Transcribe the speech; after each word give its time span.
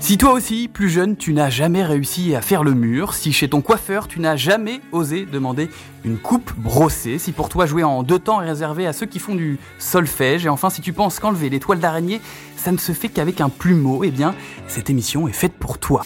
Si 0.00 0.16
toi 0.16 0.32
aussi, 0.32 0.66
plus 0.66 0.88
jeune, 0.88 1.14
tu 1.14 1.34
n'as 1.34 1.50
jamais 1.50 1.84
réussi 1.84 2.34
à 2.34 2.40
faire 2.40 2.64
le 2.64 2.72
mur, 2.72 3.14
si 3.14 3.32
chez 3.32 3.50
ton 3.50 3.60
coiffeur, 3.60 4.08
tu 4.08 4.18
n'as 4.18 4.34
jamais 4.34 4.80
osé 4.92 5.26
demander 5.26 5.68
une 6.04 6.16
coupe 6.16 6.52
brossée, 6.56 7.18
si 7.18 7.32
pour 7.32 7.50
toi 7.50 7.66
jouer 7.66 7.84
en 7.84 8.02
deux 8.02 8.18
temps 8.18 8.40
est 8.40 8.46
réservé 8.46 8.86
à 8.86 8.94
ceux 8.94 9.06
qui 9.06 9.18
font 9.18 9.34
du 9.34 9.58
solfège, 9.78 10.46
et 10.46 10.48
enfin 10.48 10.70
si 10.70 10.80
tu 10.80 10.94
penses 10.94 11.20
qu'enlever 11.20 11.50
les 11.50 11.60
toiles 11.60 11.80
d'araignée, 11.80 12.20
ça 12.56 12.72
ne 12.72 12.78
se 12.78 12.92
fait 12.92 13.08
qu'avec 13.08 13.42
un 13.42 13.50
plumeau, 13.50 14.02
eh 14.02 14.10
bien, 14.10 14.34
cette 14.68 14.88
émission 14.88 15.28
est 15.28 15.32
faite 15.32 15.52
pour 15.52 15.78
toi. 15.78 16.02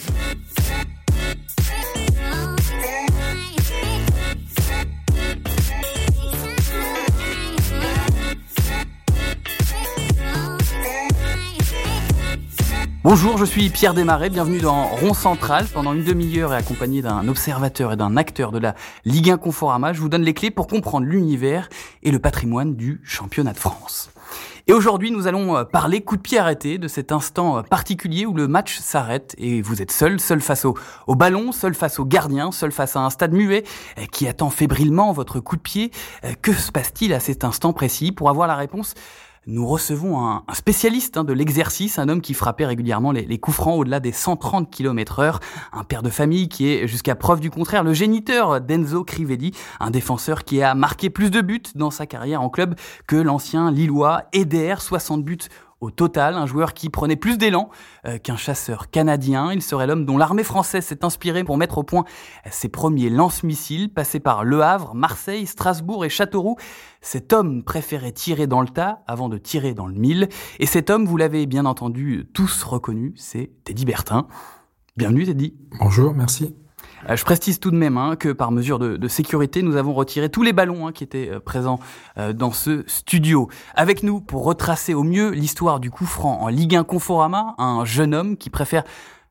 Bonjour, 13.05 13.37
je 13.37 13.45
suis 13.45 13.69
Pierre 13.69 13.93
Desmarais, 13.93 14.31
bienvenue 14.31 14.57
dans 14.57 14.87
Rond 14.87 15.13
Central. 15.13 15.67
Pendant 15.71 15.93
une 15.93 16.03
demi-heure 16.03 16.55
et 16.55 16.57
accompagné 16.57 17.03
d'un 17.03 17.27
observateur 17.27 17.93
et 17.93 17.95
d'un 17.95 18.17
acteur 18.17 18.51
de 18.51 18.57
la 18.57 18.73
Ligue 19.03 19.29
1 19.29 19.37
Conforama, 19.37 19.93
je 19.93 20.01
vous 20.01 20.09
donne 20.09 20.23
les 20.23 20.33
clés 20.33 20.49
pour 20.49 20.65
comprendre 20.65 21.05
l'univers 21.05 21.69
et 22.01 22.09
le 22.09 22.17
patrimoine 22.17 22.75
du 22.75 23.01
championnat 23.03 23.53
de 23.53 23.59
France. 23.59 24.09
Et 24.65 24.73
aujourd'hui, 24.73 25.11
nous 25.11 25.27
allons 25.27 25.55
euh, 25.55 25.65
parler 25.65 26.01
coup 26.01 26.17
de 26.17 26.21
pied 26.23 26.39
arrêté 26.39 26.79
de 26.79 26.87
cet 26.87 27.11
instant 27.11 27.59
euh, 27.59 27.61
particulier 27.61 28.25
où 28.25 28.33
le 28.33 28.47
match 28.47 28.79
s'arrête 28.79 29.35
et 29.37 29.61
vous 29.61 29.83
êtes 29.83 29.91
seul, 29.91 30.19
seul 30.19 30.41
face 30.41 30.65
au, 30.65 30.73
au, 31.05 31.13
ballon, 31.13 31.51
seul 31.51 31.75
face 31.75 31.99
au 31.99 32.05
gardien, 32.05 32.51
seul 32.51 32.71
face 32.71 32.95
à 32.95 33.01
un 33.01 33.11
stade 33.11 33.33
muet 33.33 33.65
euh, 33.99 34.05
qui 34.11 34.27
attend 34.27 34.49
fébrilement 34.49 35.11
votre 35.11 35.39
coup 35.39 35.57
de 35.57 35.61
pied. 35.61 35.91
Que 36.41 36.53
se 36.53 36.71
passe-t-il 36.71 37.13
à 37.13 37.19
cet 37.19 37.43
instant 37.43 37.71
précis? 37.71 38.11
Pour 38.11 38.31
avoir 38.31 38.47
la 38.47 38.55
réponse, 38.55 38.95
nous 39.47 39.67
recevons 39.67 40.19
un, 40.19 40.43
spécialiste 40.53 41.17
hein, 41.17 41.23
de 41.23 41.33
l'exercice, 41.33 41.99
un 41.99 42.09
homme 42.09 42.21
qui 42.21 42.33
frappait 42.33 42.65
régulièrement 42.65 43.11
les, 43.11 43.37
coups 43.37 43.57
francs 43.57 43.79
au-delà 43.79 43.99
des 43.99 44.11
130 44.11 44.71
km 44.71 45.19
heure, 45.19 45.39
un 45.71 45.83
père 45.83 46.01
de 46.01 46.09
famille 46.09 46.49
qui 46.49 46.67
est, 46.67 46.87
jusqu'à 46.87 47.15
preuve 47.15 47.39
du 47.39 47.51
contraire, 47.51 47.83
le 47.83 47.93
géniteur 47.93 48.59
d'Enzo 48.61 49.03
Crivelli, 49.03 49.51
un 49.79 49.91
défenseur 49.91 50.43
qui 50.43 50.61
a 50.63 50.73
marqué 50.73 51.09
plus 51.09 51.29
de 51.29 51.41
buts 51.41 51.61
dans 51.75 51.91
sa 51.91 52.07
carrière 52.07 52.41
en 52.41 52.49
club 52.49 52.75
que 53.07 53.15
l'ancien 53.15 53.69
Lillois 53.69 54.23
Eder, 54.33 54.75
60 54.79 55.23
buts 55.23 55.37
au 55.85 55.91
total, 55.91 56.35
un 56.35 56.45
joueur 56.45 56.73
qui 56.73 56.89
prenait 56.89 57.15
plus 57.15 57.37
d'élan 57.37 57.69
euh, 58.05 58.17
qu'un 58.17 58.35
chasseur 58.35 58.89
canadien. 58.89 59.53
Il 59.53 59.61
serait 59.61 59.87
l'homme 59.87 60.05
dont 60.05 60.17
l'armée 60.17 60.43
française 60.43 60.83
s'est 60.83 61.05
inspirée 61.05 61.43
pour 61.43 61.57
mettre 61.57 61.77
au 61.77 61.83
point 61.83 62.03
ses 62.49 62.69
premiers 62.69 63.09
lance-missiles, 63.09 63.93
passés 63.93 64.19
par 64.19 64.43
Le 64.43 64.61
Havre, 64.61 64.95
Marseille, 64.95 65.45
Strasbourg 65.45 66.03
et 66.03 66.09
Châteauroux. 66.09 66.57
Cet 67.01 67.33
homme 67.33 67.63
préférait 67.63 68.11
tirer 68.11 68.47
dans 68.47 68.61
le 68.61 68.67
tas 68.67 69.03
avant 69.07 69.29
de 69.29 69.37
tirer 69.37 69.73
dans 69.73 69.87
le 69.87 69.93
mille. 69.93 70.27
Et 70.59 70.65
cet 70.65 70.89
homme, 70.89 71.05
vous 71.05 71.17
l'avez 71.17 71.45
bien 71.45 71.65
entendu 71.65 72.27
tous 72.33 72.63
reconnu, 72.63 73.13
c'est 73.15 73.51
Teddy 73.63 73.85
Bertin. 73.85 74.27
Bienvenue 74.97 75.25
Teddy. 75.25 75.55
Bonjour, 75.79 76.13
merci. 76.13 76.55
Euh, 77.09 77.15
je 77.15 77.23
précise 77.23 77.59
tout 77.59 77.71
de 77.71 77.77
même 77.77 77.97
hein, 77.97 78.15
que 78.15 78.29
par 78.29 78.51
mesure 78.51 78.79
de, 78.79 79.07
sécurité, 79.07 79.61
nous 79.61 79.75
avons 79.75 79.93
retiré 79.93 80.29
tous 80.29 80.43
les 80.43 80.53
ballons 80.53 80.87
hein, 80.87 80.91
qui 80.91 81.03
étaient 81.03 81.29
euh, 81.31 81.39
présents 81.39 81.79
euh, 82.17 82.33
dans 82.33 82.51
ce 82.51 82.83
studio. 82.87 83.49
Avec 83.75 84.03
nous, 84.03 84.19
pour 84.19 84.43
retracer 84.43 84.93
au 84.93 85.03
mieux 85.03 85.29
l'histoire 85.29 85.79
du 85.79 85.91
coup 85.91 86.05
franc 86.05 86.41
en 86.41 86.47
Ligue 86.47 86.75
1 86.75 86.83
Conforama, 86.83 87.55
un 87.57 87.85
jeune 87.85 88.13
homme 88.15 88.37
qui 88.37 88.49
préfère 88.49 88.83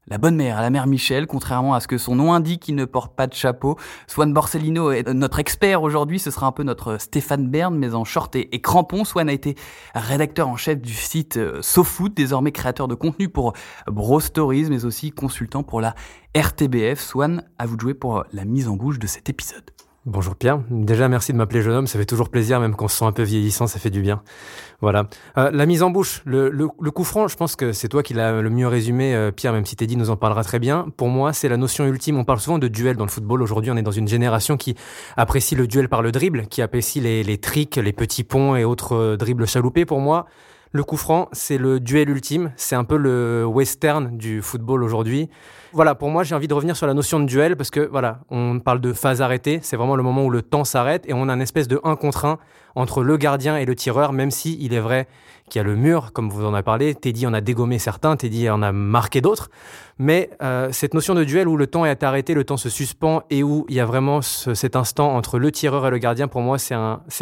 la 0.06 0.18
bonne 0.18 0.36
mère, 0.36 0.60
la 0.60 0.70
mère 0.70 0.86
Michel, 0.86 1.26
contrairement 1.26 1.74
à 1.74 1.80
ce 1.80 1.88
que 1.88 1.98
son 1.98 2.16
nom 2.16 2.34
indique, 2.34 2.68
il 2.68 2.74
ne 2.74 2.84
porte 2.84 3.16
pas 3.16 3.26
de 3.26 3.34
chapeau. 3.34 3.78
Swan 4.06 4.32
Borsellino 4.32 4.90
est 4.90 5.08
notre 5.08 5.38
expert 5.38 5.82
aujourd'hui, 5.82 6.18
ce 6.18 6.30
sera 6.30 6.46
un 6.46 6.52
peu 6.52 6.62
notre 6.62 6.98
Stéphane 6.98 7.48
Bern, 7.48 7.74
mais 7.74 7.94
en 7.94 8.04
short 8.04 8.36
et, 8.36 8.60
crampon. 8.60 9.04
Swan 9.04 9.28
a 9.28 9.32
été 9.32 9.54
rédacteur 9.94 10.48
en 10.48 10.56
chef 10.56 10.80
du 10.80 10.92
site 10.92 11.36
euh, 11.36 11.62
SoFoot, 11.62 12.12
désormais 12.14 12.52
créateur 12.52 12.88
de 12.88 12.94
contenu 12.94 13.28
pour 13.28 13.54
Bro 13.86 14.20
Stories, 14.20 14.66
mais 14.68 14.84
aussi 14.84 15.10
consultant 15.10 15.62
pour 15.62 15.80
la 15.80 15.94
RTBF. 16.36 17.00
Swan, 17.00 17.44
à 17.58 17.66
vous 17.66 17.76
de 17.76 17.80
jouer 17.80 17.94
pour 17.94 18.24
la 18.32 18.44
mise 18.44 18.68
en 18.68 18.76
bouche 18.76 18.98
de 18.98 19.06
cet 19.06 19.30
épisode. 19.30 19.73
Bonjour 20.06 20.36
Pierre. 20.36 20.60
Déjà, 20.68 21.08
merci 21.08 21.32
de 21.32 21.38
m'appeler 21.38 21.62
jeune 21.62 21.76
homme. 21.76 21.86
Ça 21.86 21.98
fait 21.98 22.04
toujours 22.04 22.28
plaisir, 22.28 22.60
même 22.60 22.76
quand 22.76 22.84
on 22.84 22.88
se 22.88 22.98
sent 22.98 23.06
un 23.06 23.12
peu 23.12 23.22
vieillissant, 23.22 23.66
ça 23.66 23.78
fait 23.78 23.88
du 23.88 24.02
bien. 24.02 24.22
Voilà. 24.82 25.06
Euh, 25.38 25.50
la 25.50 25.64
mise 25.64 25.82
en 25.82 25.88
bouche, 25.88 26.20
le, 26.26 26.50
le, 26.50 26.68
le, 26.78 26.90
coup 26.90 27.04
franc, 27.04 27.26
je 27.26 27.36
pense 27.36 27.56
que 27.56 27.72
c'est 27.72 27.88
toi 27.88 28.02
qui 28.02 28.12
l'as 28.12 28.42
le 28.42 28.50
mieux 28.50 28.68
résumé, 28.68 29.14
euh, 29.14 29.30
Pierre, 29.30 29.54
même 29.54 29.64
si 29.64 29.76
Teddy 29.76 29.96
nous 29.96 30.10
en 30.10 30.16
parlera 30.16 30.44
très 30.44 30.58
bien. 30.58 30.88
Pour 30.98 31.08
moi, 31.08 31.32
c'est 31.32 31.48
la 31.48 31.56
notion 31.56 31.86
ultime. 31.86 32.18
On 32.18 32.24
parle 32.24 32.40
souvent 32.40 32.58
de 32.58 32.68
duel 32.68 32.96
dans 32.96 33.06
le 33.06 33.10
football. 33.10 33.40
Aujourd'hui, 33.40 33.70
on 33.70 33.78
est 33.78 33.82
dans 33.82 33.92
une 33.92 34.06
génération 34.06 34.58
qui 34.58 34.76
apprécie 35.16 35.54
le 35.54 35.66
duel 35.66 35.88
par 35.88 36.02
le 36.02 36.12
dribble, 36.12 36.48
qui 36.48 36.60
apprécie 36.60 37.00
les, 37.00 37.22
les 37.22 37.38
tricks, 37.38 37.76
les 37.76 37.92
petits 37.94 38.24
ponts 38.24 38.56
et 38.56 38.64
autres 38.64 38.94
euh, 38.94 39.16
dribbles 39.16 39.46
chaloupés. 39.46 39.86
Pour 39.86 40.00
moi, 40.00 40.26
le 40.74 40.82
coup 40.82 40.96
franc, 40.96 41.28
c'est 41.30 41.56
le 41.56 41.78
duel 41.78 42.10
ultime. 42.10 42.52
C'est 42.56 42.74
un 42.74 42.82
peu 42.82 42.96
le 42.96 43.46
western 43.46 44.18
du 44.18 44.42
football 44.42 44.82
aujourd'hui 44.82 45.30
voilà, 45.74 45.96
pour 45.96 46.08
moi, 46.08 46.22
j'ai 46.22 46.36
envie 46.36 46.46
de 46.46 46.54
revenir 46.54 46.76
sur 46.76 46.86
la 46.86 46.94
notion 46.94 47.18
de 47.18 47.26
duel 47.26 47.56
parce 47.56 47.70
que 47.70 47.80
voilà, 47.80 48.20
on 48.30 48.60
parle 48.60 48.80
de 48.80 48.92
phase 48.92 49.20
arrêtée. 49.20 49.58
C'est 49.60 49.76
vraiment 49.76 49.96
le 49.96 50.04
moment 50.04 50.24
où 50.24 50.30
le 50.30 50.40
temps 50.40 50.62
s'arrête 50.62 51.04
et 51.08 51.12
on 51.12 51.28
a 51.28 51.32
une 51.32 51.40
espèce 51.40 51.66
de 51.66 51.80
un 51.82 51.96
contre 51.96 52.26
un 52.26 52.38
entre 52.76 53.02
le 53.02 53.16
gardien 53.16 53.56
et 53.56 53.64
le 53.64 53.74
tireur, 53.74 54.12
même 54.12 54.30
si 54.30 54.56
il 54.60 54.72
est 54.72 54.80
vrai 54.80 55.08
qu'il 55.48 55.58
y 55.58 55.64
a 55.64 55.64
le 55.64 55.74
mur, 55.74 56.12
comme 56.12 56.30
vous 56.30 56.44
en 56.44 56.54
avez 56.54 56.62
parlé. 56.62 56.94
Teddy 56.94 57.26
en 57.26 57.34
a 57.34 57.40
dégommé 57.40 57.80
certains, 57.80 58.16
Teddy 58.16 58.48
en 58.48 58.62
a 58.62 58.70
marqué 58.70 59.20
d'autres. 59.20 59.50
Mais 59.98 60.30
euh, 60.42 60.68
cette 60.70 60.94
notion 60.94 61.14
de 61.14 61.24
duel 61.24 61.48
où 61.48 61.56
le 61.56 61.66
temps 61.66 61.84
est 61.84 62.04
arrêté, 62.04 62.34
le 62.34 62.44
temps 62.44 62.56
se 62.56 62.68
suspend 62.68 63.24
et 63.30 63.42
où 63.42 63.66
il 63.68 63.74
y 63.74 63.80
a 63.80 63.84
vraiment 63.84 64.22
cet 64.22 64.76
instant 64.76 65.16
entre 65.16 65.40
le 65.40 65.50
tireur 65.50 65.88
et 65.88 65.90
le 65.90 65.98
gardien, 65.98 66.28
pour 66.28 66.40
moi, 66.40 66.58
c'est 66.58 66.74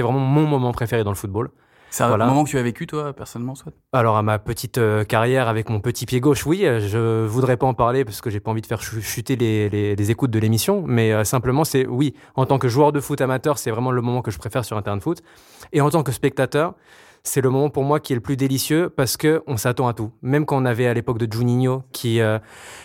vraiment 0.03 0.21
mon 0.21 0.47
moment 0.47 0.73
préféré 0.73 1.05
dans 1.05 1.11
le 1.11 1.17
football. 1.17 1.49
C'est 1.93 2.05
un 2.05 2.17
moment 2.17 2.45
que 2.45 2.49
tu 2.49 2.59
as 2.59 2.63
vécu, 2.63 2.87
toi, 2.87 3.13
personnellement, 3.13 3.55
soit 3.55 3.71
Alors, 3.93 4.17
à 4.17 4.23
ma 4.23 4.39
petite 4.39 4.79
euh, 4.79 5.05
carrière 5.05 5.47
avec 5.47 5.69
mon 5.69 5.79
petit 5.79 6.07
pied 6.07 6.21
gauche, 6.21 6.47
oui, 6.47 6.65
euh, 6.65 6.81
je 6.81 7.27
voudrais 7.27 7.59
pas 7.59 7.67
en 7.67 7.75
parler 7.75 8.07
parce 8.07 8.23
que 8.23 8.31
j'ai 8.31 8.41
pas 8.41 8.51
envie 8.51 8.63
de 8.63 8.67
faire 8.67 8.81
chuter 8.81 9.37
les, 9.37 9.69
les, 9.69 10.11
écoutes 10.11 10.31
de 10.31 10.39
l'émission, 10.39 10.83
mais 10.87 11.13
euh, 11.13 11.23
simplement, 11.25 11.65
c'est 11.65 11.87
oui, 11.87 12.15
en 12.35 12.47
tant 12.47 12.59
que 12.59 12.67
joueur 12.67 12.93
de 12.93 13.01
foot 13.01 13.21
amateur, 13.21 13.59
c'est 13.59 13.71
vraiment 13.71 13.91
le 13.91 14.01
moment 14.01 14.23
que 14.23 14.31
je 14.31 14.39
préfère 14.39 14.65
sur 14.65 14.79
un 14.79 14.83
terrain 14.83 14.97
de 14.97 15.03
foot. 15.03 15.19
Et 15.75 15.83
en 15.83 15.91
tant 15.91 16.03
que 16.03 16.13
spectateur, 16.13 16.75
c'est 17.25 17.41
le 17.41 17.51
moment 17.51 17.71
pour 17.71 17.85
moi 17.85 18.01
qui 18.01 18.13
est 18.13 18.17
le 18.17 18.21
plus 18.21 18.37
délicieux 18.37 18.91
parce 18.91 19.17
que 19.17 19.43
on 19.47 19.57
s'attend 19.57 19.87
à 19.87 19.95
tout. 19.95 20.11
Même 20.23 20.45
quand 20.45 20.61
on 20.61 20.65
avait 20.65 20.87
à 20.87 20.95
l'époque 20.95 21.19
de 21.19 21.33
Juninho, 21.33 21.85
qui, 21.93 22.21
euh, 22.21 22.39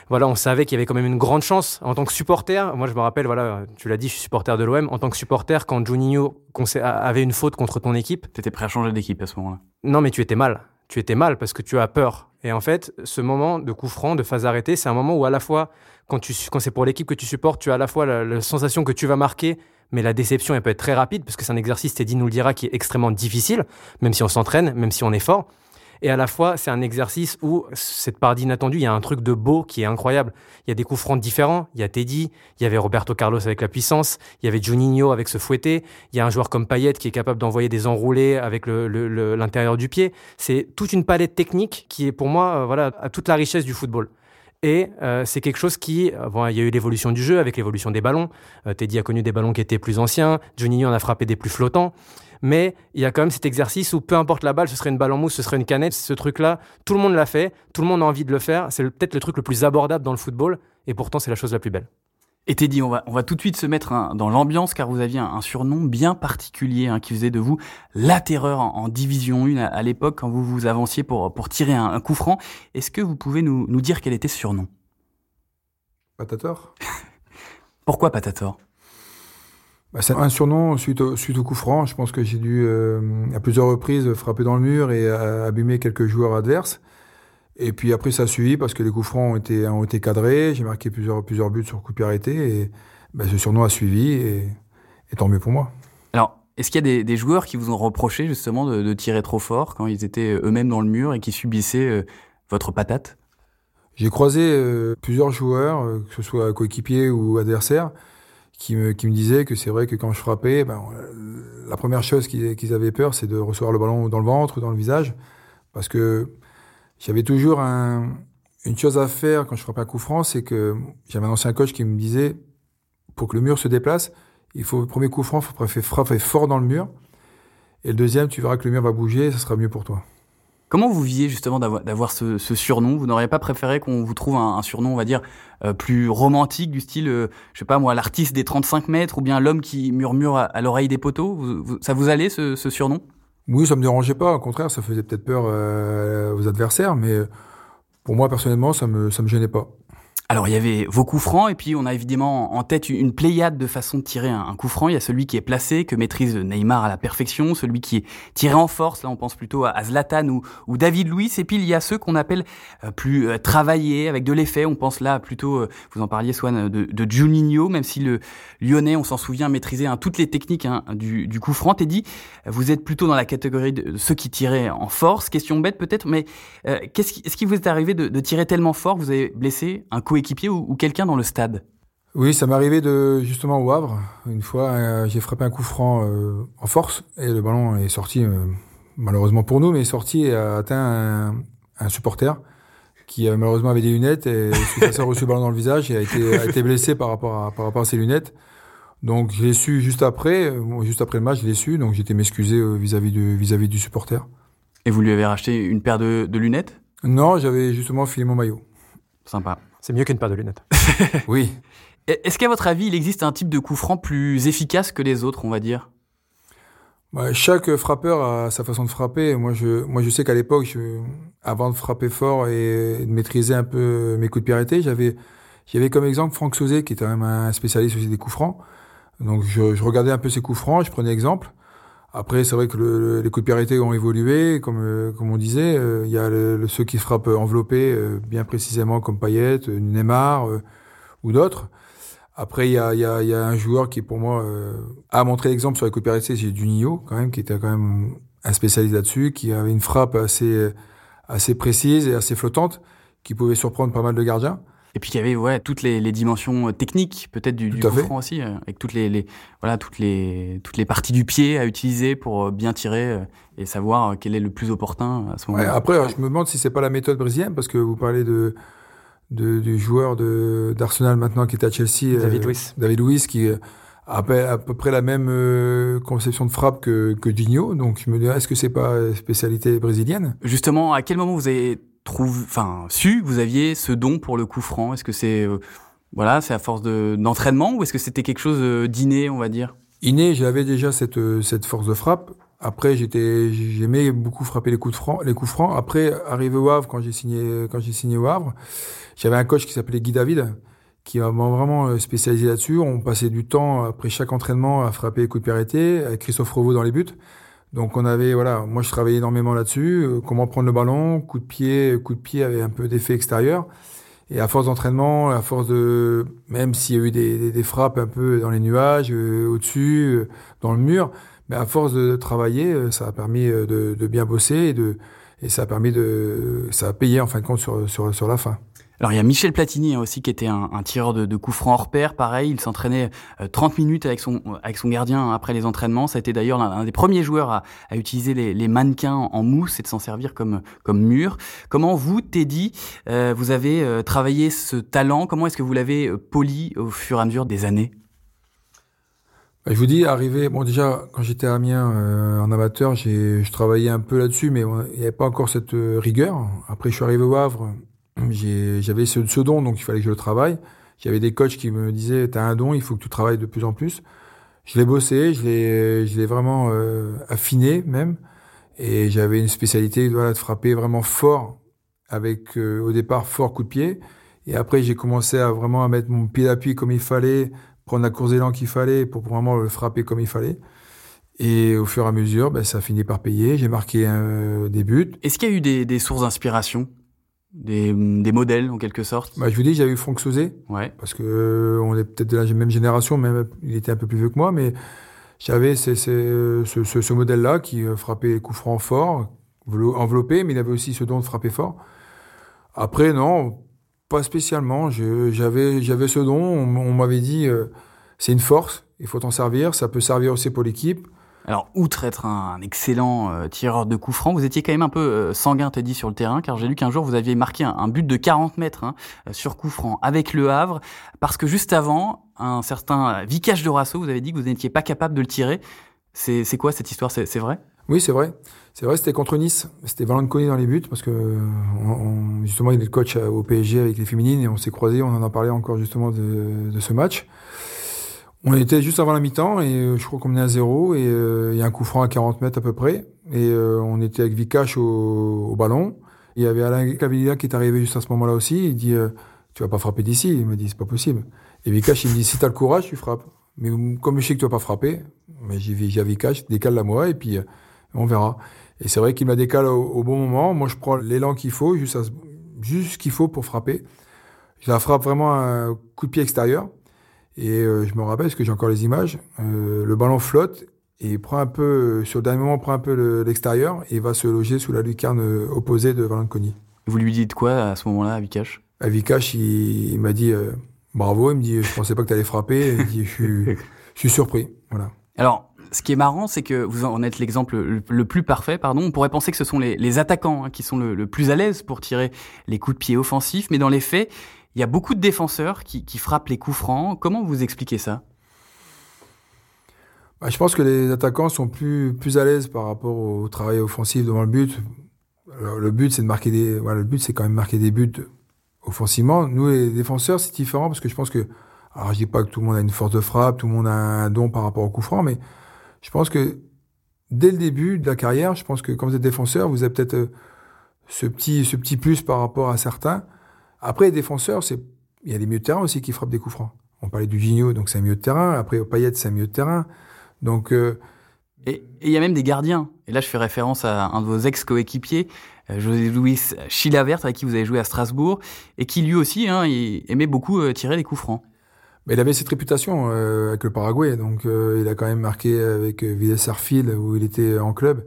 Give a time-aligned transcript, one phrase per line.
[0.09, 2.75] voilà, on savait qu'il y avait quand même une grande chance en tant que supporter.
[2.75, 4.87] Moi, je me rappelle, voilà, tu l'as dit, je suis supporter de l'OM.
[4.91, 6.41] En tant que supporter, quand Juninho
[6.81, 9.59] avait une faute contre ton équipe, t'étais prêt à changer d'équipe à ce moment-là.
[9.83, 10.61] Non, mais tu étais mal.
[10.87, 12.29] Tu étais mal parce que tu as peur.
[12.43, 15.25] Et en fait, ce moment de coup franc, de phase arrêtée, c'est un moment où
[15.25, 15.71] à la fois,
[16.07, 18.39] quand, tu, quand c'est pour l'équipe que tu supportes, tu as à la fois la
[18.41, 19.57] sensation que tu vas marquer
[19.91, 22.25] mais la déception, elle peut être très rapide, parce que c'est un exercice, Teddy nous
[22.25, 23.65] le dira, qui est extrêmement difficile,
[24.01, 25.47] même si on s'entraîne, même si on est fort.
[26.01, 29.01] Et à la fois, c'est un exercice où cette part d'inattendu, il y a un
[29.01, 30.33] truc de beau qui est incroyable.
[30.65, 31.67] Il y a des coups francs différents.
[31.73, 34.61] Il y a Teddy, il y avait Roberto Carlos avec la puissance, il y avait
[34.61, 35.83] Juninho avec ce fouetté,
[36.13, 39.77] il y a un joueur comme Payet qui est capable d'envoyer des enroulés avec l'intérieur
[39.77, 40.13] du pied.
[40.37, 43.65] C'est toute une palette technique qui est pour moi, euh, voilà, à toute la richesse
[43.65, 44.09] du football.
[44.63, 47.39] Et euh, c'est quelque chose qui, euh, bon, il y a eu l'évolution du jeu
[47.39, 48.29] avec l'évolution des ballons.
[48.65, 50.39] Euh, Teddy a connu des ballons qui étaient plus anciens.
[50.57, 51.93] Johnny en a frappé des plus flottants.
[52.41, 54.89] Mais il y a quand même cet exercice où peu importe la balle, ce serait
[54.89, 55.93] une balle en mousse, ce serait une canette.
[55.93, 58.67] Ce truc-là, tout le monde l'a fait, tout le monde a envie de le faire.
[58.71, 60.59] C'est peut-être le truc le plus abordable dans le football.
[60.87, 61.87] Et pourtant, c'est la chose la plus belle.
[62.49, 65.01] Et Teddy, on va, on va tout de suite se mettre dans l'ambiance car vous
[65.01, 67.57] aviez un, surnom bien particulier hein, qui faisait de vous
[67.93, 71.99] la terreur en, Division 1 à, l'époque quand vous vous avanciez pour, pour tirer un,
[71.99, 72.37] coup franc.
[72.73, 74.67] Est-ce que vous pouvez nous, nous dire quel était ce surnom?
[76.15, 76.73] Patator?
[77.85, 78.57] Pourquoi Patator?
[79.91, 81.85] Bah, C'est un surnom suite au, suite au coup franc.
[81.85, 85.45] Je pense que j'ai dû euh, à plusieurs reprises frapper dans le mur et euh,
[85.45, 86.79] abîmer quelques joueurs adverses.
[87.59, 89.99] Et puis après, ça a suivi parce que les coups francs ont été, ont été
[89.99, 90.53] cadrés.
[90.53, 92.61] J'ai marqué plusieurs, plusieurs buts sur coup de pied arrêté.
[92.61, 92.71] Et
[93.13, 94.47] bah, ce surnom a suivi et,
[95.17, 95.71] tant mieux pour moi.
[96.13, 99.39] Alors, est-ce qu'il y a des, joueurs qui vous ont reproché justement de, tirer trop
[99.39, 102.05] fort quand ils étaient eux-mêmes dans le mur et qui subissaient euh,
[102.49, 103.17] votre patate?
[103.95, 107.89] J'ai croisé euh, plusieurs joueurs, euh, que ce soit coéquipiers ou adversaires,
[108.53, 110.83] qui me, qui me disaient que c'est vrai que quand je frappais, ben,
[111.67, 114.61] la première chose qu'ils avaient peur, c'est de recevoir le ballon dans le ventre ou
[114.61, 115.15] dans le visage,
[115.73, 116.29] parce que
[116.99, 118.17] j'avais toujours un,
[118.65, 120.75] une chose à faire quand je frappais un coup franc, c'est que
[121.07, 122.35] j'avais un ancien coach qui me disait,
[123.15, 124.11] pour que le mur se déplace,
[124.55, 126.87] il faut, le premier coup franc, il faut frapper fort dans le mur.
[127.83, 130.03] Et le deuxième, tu verras que le mur va bouger, ça sera mieux pour toi.
[130.69, 132.97] Comment vous viviez justement d'avoir ce, surnom?
[132.97, 135.21] Vous n'auriez pas préféré qu'on vous trouve un, surnom, on va dire,
[135.63, 139.21] euh, plus romantique, du style, euh, je sais pas moi, l'artiste des 35 mètres, ou
[139.21, 141.63] bien l'homme qui murmure à, l'oreille des poteaux?
[141.79, 142.99] Ça vous allait ce, surnom?
[143.47, 144.33] Oui, ça me dérangeait pas.
[144.33, 147.17] Au contraire, ça faisait peut-être peur euh, aux adversaires, mais
[148.03, 149.69] pour moi personnellement, ça me ça me gênait pas.
[150.29, 153.13] Alors il y avait vos coups francs et puis on a évidemment en tête une
[153.13, 154.89] pléiade de façons de tirer un, coup franc.
[154.89, 157.95] Il y a celui qui est placé, que maîtrise Neymar à la perfection, celui qui
[157.95, 160.27] est tiré en force, là on pense plutôt à, Zlatan
[160.67, 162.43] ou, David Luiz, et puis il y a ceux qu'on appelle
[162.83, 166.33] euh, plus euh, travaillés, avec de l'effet, on pense là plutôt, euh, vous en parliez
[166.33, 168.19] Swan, de, de Juninho, même si le
[168.59, 171.73] lyonnais, on s'en souvient, maîtrisait hein, toutes les techniques hein, du, du coup franc.
[171.73, 172.03] Teddy,
[172.45, 176.05] vous êtes plutôt dans la catégorie de ceux qui tiraient en force, question bête peut-être,
[176.05, 176.25] mais
[176.65, 178.95] qu'est-ce qui, vous est arrivé de, de tirer tellement fort?
[178.95, 181.63] Que vous avez blessé un coup équipier ou, quelqu'un dans le stade
[182.15, 183.99] Oui, ça m'est arrivé de justement au Havre.
[184.25, 187.89] Une fois, euh, j'ai frappé un coup franc euh, en force et le ballon est
[187.89, 188.45] sorti, euh,
[188.97, 191.35] malheureusement pour nous, mais est sorti et a atteint
[191.79, 192.41] un, supporter
[193.05, 196.01] qui malheureusement avait des lunettes et a reçu le ballon dans le visage et a
[196.01, 198.33] été, a été blessé par rapport à, par rapport à ses lunettes.
[199.03, 202.13] Donc je l'ai su juste après, juste après le match, je l'ai su, donc j'étais
[202.13, 204.27] m'excuser vis-à-vis du vis-à-vis du supporter.
[204.85, 206.81] Et vous lui avez racheté une paire de, de lunettes?
[207.03, 208.61] Non, j'avais justement filé mon maillot.
[209.25, 209.59] Sympa.
[209.87, 210.65] C'est mieux qu'une paire de lunettes.
[211.29, 211.49] oui.
[212.07, 215.23] Est-ce qu'à votre avis, il existe un type de coup franc plus efficace que les
[215.23, 215.91] autres, on va dire?
[217.13, 219.37] Bah, Chaque frappeur a sa façon de frapper.
[219.37, 220.77] Moi, je, moi, je sais qu'à l'époque,
[221.41, 225.15] avant de frapper fort et de maîtriser un peu mes coups de pied arrêtés, j'avais,
[225.65, 228.57] j'avais comme exemple Franck Sauzet, qui était quand même un spécialiste aussi des coups francs.
[229.21, 231.53] Donc, je, je regardais un peu ses coups francs, je prenais exemple.
[232.17, 235.37] Après, c'est vrai que le, les coups de pied ont évolué, comme euh, comme on
[235.37, 235.77] disait.
[235.77, 240.47] Euh, il y a le, ceux qui frappent enveloppés, euh, bien précisément, comme Payet, Neymar
[241.21, 241.69] ou d'autres.
[242.35, 244.43] Après, il y a, y, a, y a un joueur qui, pour moi,
[245.11, 247.69] a montré l'exemple sur les coups de pied c'est Juninho, quand même, qui était quand
[247.69, 250.71] même un spécialiste là-dessus, qui avait une frappe assez
[251.27, 252.81] assez précise et assez flottante,
[253.23, 254.59] qui pouvait surprendre pas mal de gardiens.
[254.95, 257.79] Et puis il y avait ouais toutes les, les dimensions euh, techniques peut-être du, du
[257.79, 259.27] coup franc aussi, euh, avec toutes les, les,
[259.61, 263.19] voilà toutes les toutes les parties du pied à utiliser pour euh, bien tirer
[263.57, 265.69] et savoir quel est le plus opportun à ce moment-là.
[265.69, 268.23] Ouais, après, je me demande si c'est pas la méthode brésilienne parce que vous parlez
[268.23, 268.55] de,
[269.29, 270.15] de du joueur
[270.75, 272.73] d'Arsenal maintenant qui est à Chelsea, David Luiz.
[272.77, 273.57] David Luiz qui a
[274.07, 274.23] à
[274.57, 277.75] peu près la même conception de frappe que, que Digno.
[277.75, 280.37] Donc je me dis, est-ce que c'est pas spécialité brésilienne?
[280.43, 284.45] Justement, à quel moment vous avez trouve, enfin, su vous aviez ce don pour le
[284.45, 285.59] coup franc Est-ce que c'est, euh,
[286.13, 289.49] voilà, c'est à force d'entraînement ou est-ce que c'était quelque chose euh, d'inné, on va
[289.49, 289.75] dire?
[290.01, 292.31] Inné, j'avais déjà cette, euh, cette force de frappe.
[292.59, 295.73] Après, j'étais, j'aimais beaucoup frapper les coups de les coups francs.
[295.77, 298.53] Après, arrivé au Havre, quand j'ai signé, quand j'ai signé au Havre,
[299.15, 300.55] j'avais un coach qui s'appelait Guy David,
[301.03, 302.79] qui m'a vraiment spécialisé là-dessus.
[302.79, 306.21] On passait du temps après chaque entraînement à frapper les coups de pied arrêtés, avec
[306.21, 307.05] Christophe Revaux dans les buts.
[307.77, 311.37] Donc on avait voilà, moi je travaillais énormément là-dessus, euh, comment prendre le ballon, coup
[311.37, 313.67] de pied, coup de pied avait un peu d'effet extérieur.
[314.31, 317.99] Et à force d'entraînement, à force de même s'il y a eu des, des, frappes
[317.99, 320.27] un peu dans les nuages, euh, au-dessus, euh,
[320.61, 321.11] dans le mur,
[321.49, 324.97] mais à force de travailler, ça a permis de, de bien bosser et de
[325.43, 328.27] et ça a permis de ça a payé en fin de compte sur sur, sur
[328.27, 328.57] la fin.
[328.99, 331.35] Alors il y a Michel Platini hein, aussi qui était un, un tireur de, de
[331.35, 333.11] coups francs hors pair, pareil, il s'entraînait
[333.51, 336.07] 30 euh, minutes avec son avec son gardien après les entraînements.
[336.07, 339.43] Ça a été d'ailleurs l'un des premiers joueurs à, à utiliser les, les, mannequins en
[339.43, 341.37] mousse et de s'en servir comme comme mur.
[341.69, 342.71] Comment vous, Teddy,
[343.07, 345.27] euh, vous avez euh, travaillé ce talent?
[345.27, 347.91] Comment est-ce que vous l'avez poli au fur et à mesure des années?
[349.63, 353.51] Bah, je vous dis, arrivé, bon déjà, quand j'étais à Amiens en amateur, j'ai, je
[353.51, 356.47] travaillais un peu là-dessus, mais il n'y avait pas encore cette rigueur.
[356.69, 357.73] Après, je suis arrivé au Havre,
[358.29, 360.57] j'avais ce, ce, don, donc il fallait que je le travaille.
[360.97, 363.45] J'avais des coachs qui me disaient, t'as un don, il faut que tu travailles de
[363.45, 364.01] plus en plus.
[364.65, 368.17] Je l'ai bossé, je l'ai, vraiment euh, affiné même,
[368.77, 371.59] et j'avais une spécialité voilà, de frapper vraiment fort,
[372.09, 373.99] avec euh, au départ fort coup de pied,
[374.45, 377.51] et après j'ai commencé à vraiment à mettre mon pied d'appui comme il fallait,
[377.85, 380.59] prendre la course d'élan qu'il fallait pour vraiment le frapper comme il fallait.
[381.39, 383.57] Et au fur et à mesure, ben, ça a fini par payer.
[383.57, 385.13] J'ai marqué euh, des buts.
[385.21, 386.87] Est-ce qu'il y a eu des, des sources d'inspiration?
[387.57, 390.93] Des, des modèles en quelque sorte bah, Je vous dis, j'avais eu Franck Sauzet, ouais.
[390.99, 394.07] parce que euh, on est peut-être de la même génération, même il était un peu
[394.07, 394.73] plus vieux que moi, mais
[395.39, 399.31] j'avais ce, ce, ce modèle-là qui euh, frappait les coups francs forts,
[399.67, 401.77] enveloppé, mais il avait aussi ce don de frapper fort.
[402.73, 403.57] Après, non,
[404.07, 404.89] Pas spécialement.
[404.89, 406.39] J'avais j'avais ce don.
[406.39, 407.65] On, m'avait dit euh,
[408.17, 408.85] c'est une force.
[408.99, 409.75] Il faut t'en servir.
[409.75, 411.07] Ça peut servir aussi pour l'équipe.
[411.49, 414.89] Alors, outre être un, excellent euh, tireur de coups francs, vous étiez quand même un
[414.89, 417.63] peu euh, sanguin, dit, sur le terrain, car j'ai lu qu'un jour vous aviez marqué
[417.63, 418.95] un, but de 40 mètres hein,
[419.31, 420.81] sur coup franc avec le Havre,
[421.21, 424.69] parce que juste avant, un certain Vicage de Rasso, vous avez dit que vous n'étiez
[424.69, 425.61] pas capable de le tirer.
[426.11, 427.11] C'est quoi cette histoire?
[427.11, 427.59] C'est vrai?
[427.87, 428.33] Oui, c'est vrai.
[428.73, 429.69] C'est vrai, c'était contre Nice.
[429.85, 431.39] C'était Valentin dans les buts, parce que
[432.43, 435.23] justement, il est coach au PSG avec les féminines, et on s'est croisés, on en
[435.23, 437.25] a parlé encore justement de, de ce match.
[438.43, 441.05] On était juste avant la mi-temps et euh, je crois qu'on menait à zéro et
[441.05, 443.81] euh, il y a un coup franc à 40 mètres à peu près et euh,
[443.81, 445.97] on était avec Vikash au, ballon.
[446.35, 448.67] Il y avait Alain Cavilla qui est arrivé juste à ce moment-là aussi.
[448.67, 448.93] Il dit
[449.55, 450.29] tu vas pas frapper d'ici.
[450.29, 451.25] Il me dit c'est pas possible.
[451.65, 453.23] Et Vikash il me dit si t'as le courage tu frappes.
[453.57, 455.01] Mais comme je sais que tu vas pas frapper,
[455.41, 457.39] mais j'ai dit à Vikash décale la moi et puis
[457.95, 458.37] on verra.
[458.79, 460.53] Et c'est vrai qu'il m'a décalé au, bon moment.
[460.53, 461.97] Moi je prends l'élan qu'il faut juste,
[462.61, 463.83] juste ce qu'il faut pour frapper.
[464.59, 466.69] Je la frappe vraiment un coup de pied extérieur.
[467.37, 470.65] Et euh, je me rappelle, parce que j'ai encore les images, euh, le ballon flotte
[470.99, 474.27] et prend un peu, sur le dernier moment, prend un peu l'extérieur et va se
[474.27, 476.55] loger sous la lucarne opposée de Valanconi.
[476.87, 478.63] Vous lui dites quoi à ce moment-là, à Vikash?
[478.79, 480.53] À Vikash, il, m'a dit euh,
[480.95, 483.45] bravo, il me dit je pensais pas que tu allais frapper, il dit je suis,
[483.93, 484.47] je suis surpris.
[484.71, 484.89] Voilà.
[485.17, 488.57] Alors, ce qui est marrant, c'est que vous en êtes l'exemple le, plus parfait.
[488.57, 491.07] Pardon, on pourrait penser que ce sont les, les attaquants hein, qui sont le, le,
[491.07, 492.11] plus à l'aise pour tirer
[492.47, 494.09] les coups de pied offensifs, mais dans les faits,
[494.57, 496.99] il y a beaucoup de défenseurs qui, frappent les coups francs.
[496.99, 498.01] Comment vous expliquez ça?
[500.19, 503.59] Bah, Je pense que les attaquants sont plus, plus à l'aise par rapport au travail
[503.59, 504.59] offensif devant le but.
[505.39, 506.57] le but, c'est de marquer des.
[506.57, 508.07] Voilà, le but, c'est quand même marquer des buts
[508.63, 509.27] offensivement.
[509.27, 511.27] Nous, les défenseurs, c'est différent parce que je pense que.
[511.75, 513.53] Alors, je dis pas que tout le monde a une force de frappe, tout le
[513.53, 515.19] monde a un don par rapport au coup franc, mais
[515.83, 516.39] je pense que
[517.11, 519.71] dès le début de la carrière, je pense que quand vous êtes défenseur, vous avez
[519.71, 520.11] peut-être euh,
[520.87, 523.03] ce petit, ce petit plus par rapport à certains
[523.61, 524.59] après, les défenseurs, c'est,
[525.03, 526.51] il y a des milieux de terrain aussi qui frappent des coups francs.
[526.81, 528.33] On parlait du Gigno, donc c'est un milieu de terrain.
[528.33, 529.65] Après, au Payet, c'est un milieu de terrain.
[530.21, 530.79] Donc, euh,
[531.45, 532.69] et il y a même des gardiens.
[532.87, 535.07] Et là, je fais référence à un de vos ex-coéquipiers,
[535.49, 538.19] euh, José Louis Chilavert, avec qui vous avez joué à Strasbourg,
[538.57, 541.23] et qui lui aussi hein, il aimait beaucoup euh, tirer les coups francs.
[541.87, 545.83] Mais il avait cette réputation avec le Paraguay, donc il a quand même marqué avec
[545.83, 547.85] Villes Sarfield où il était en club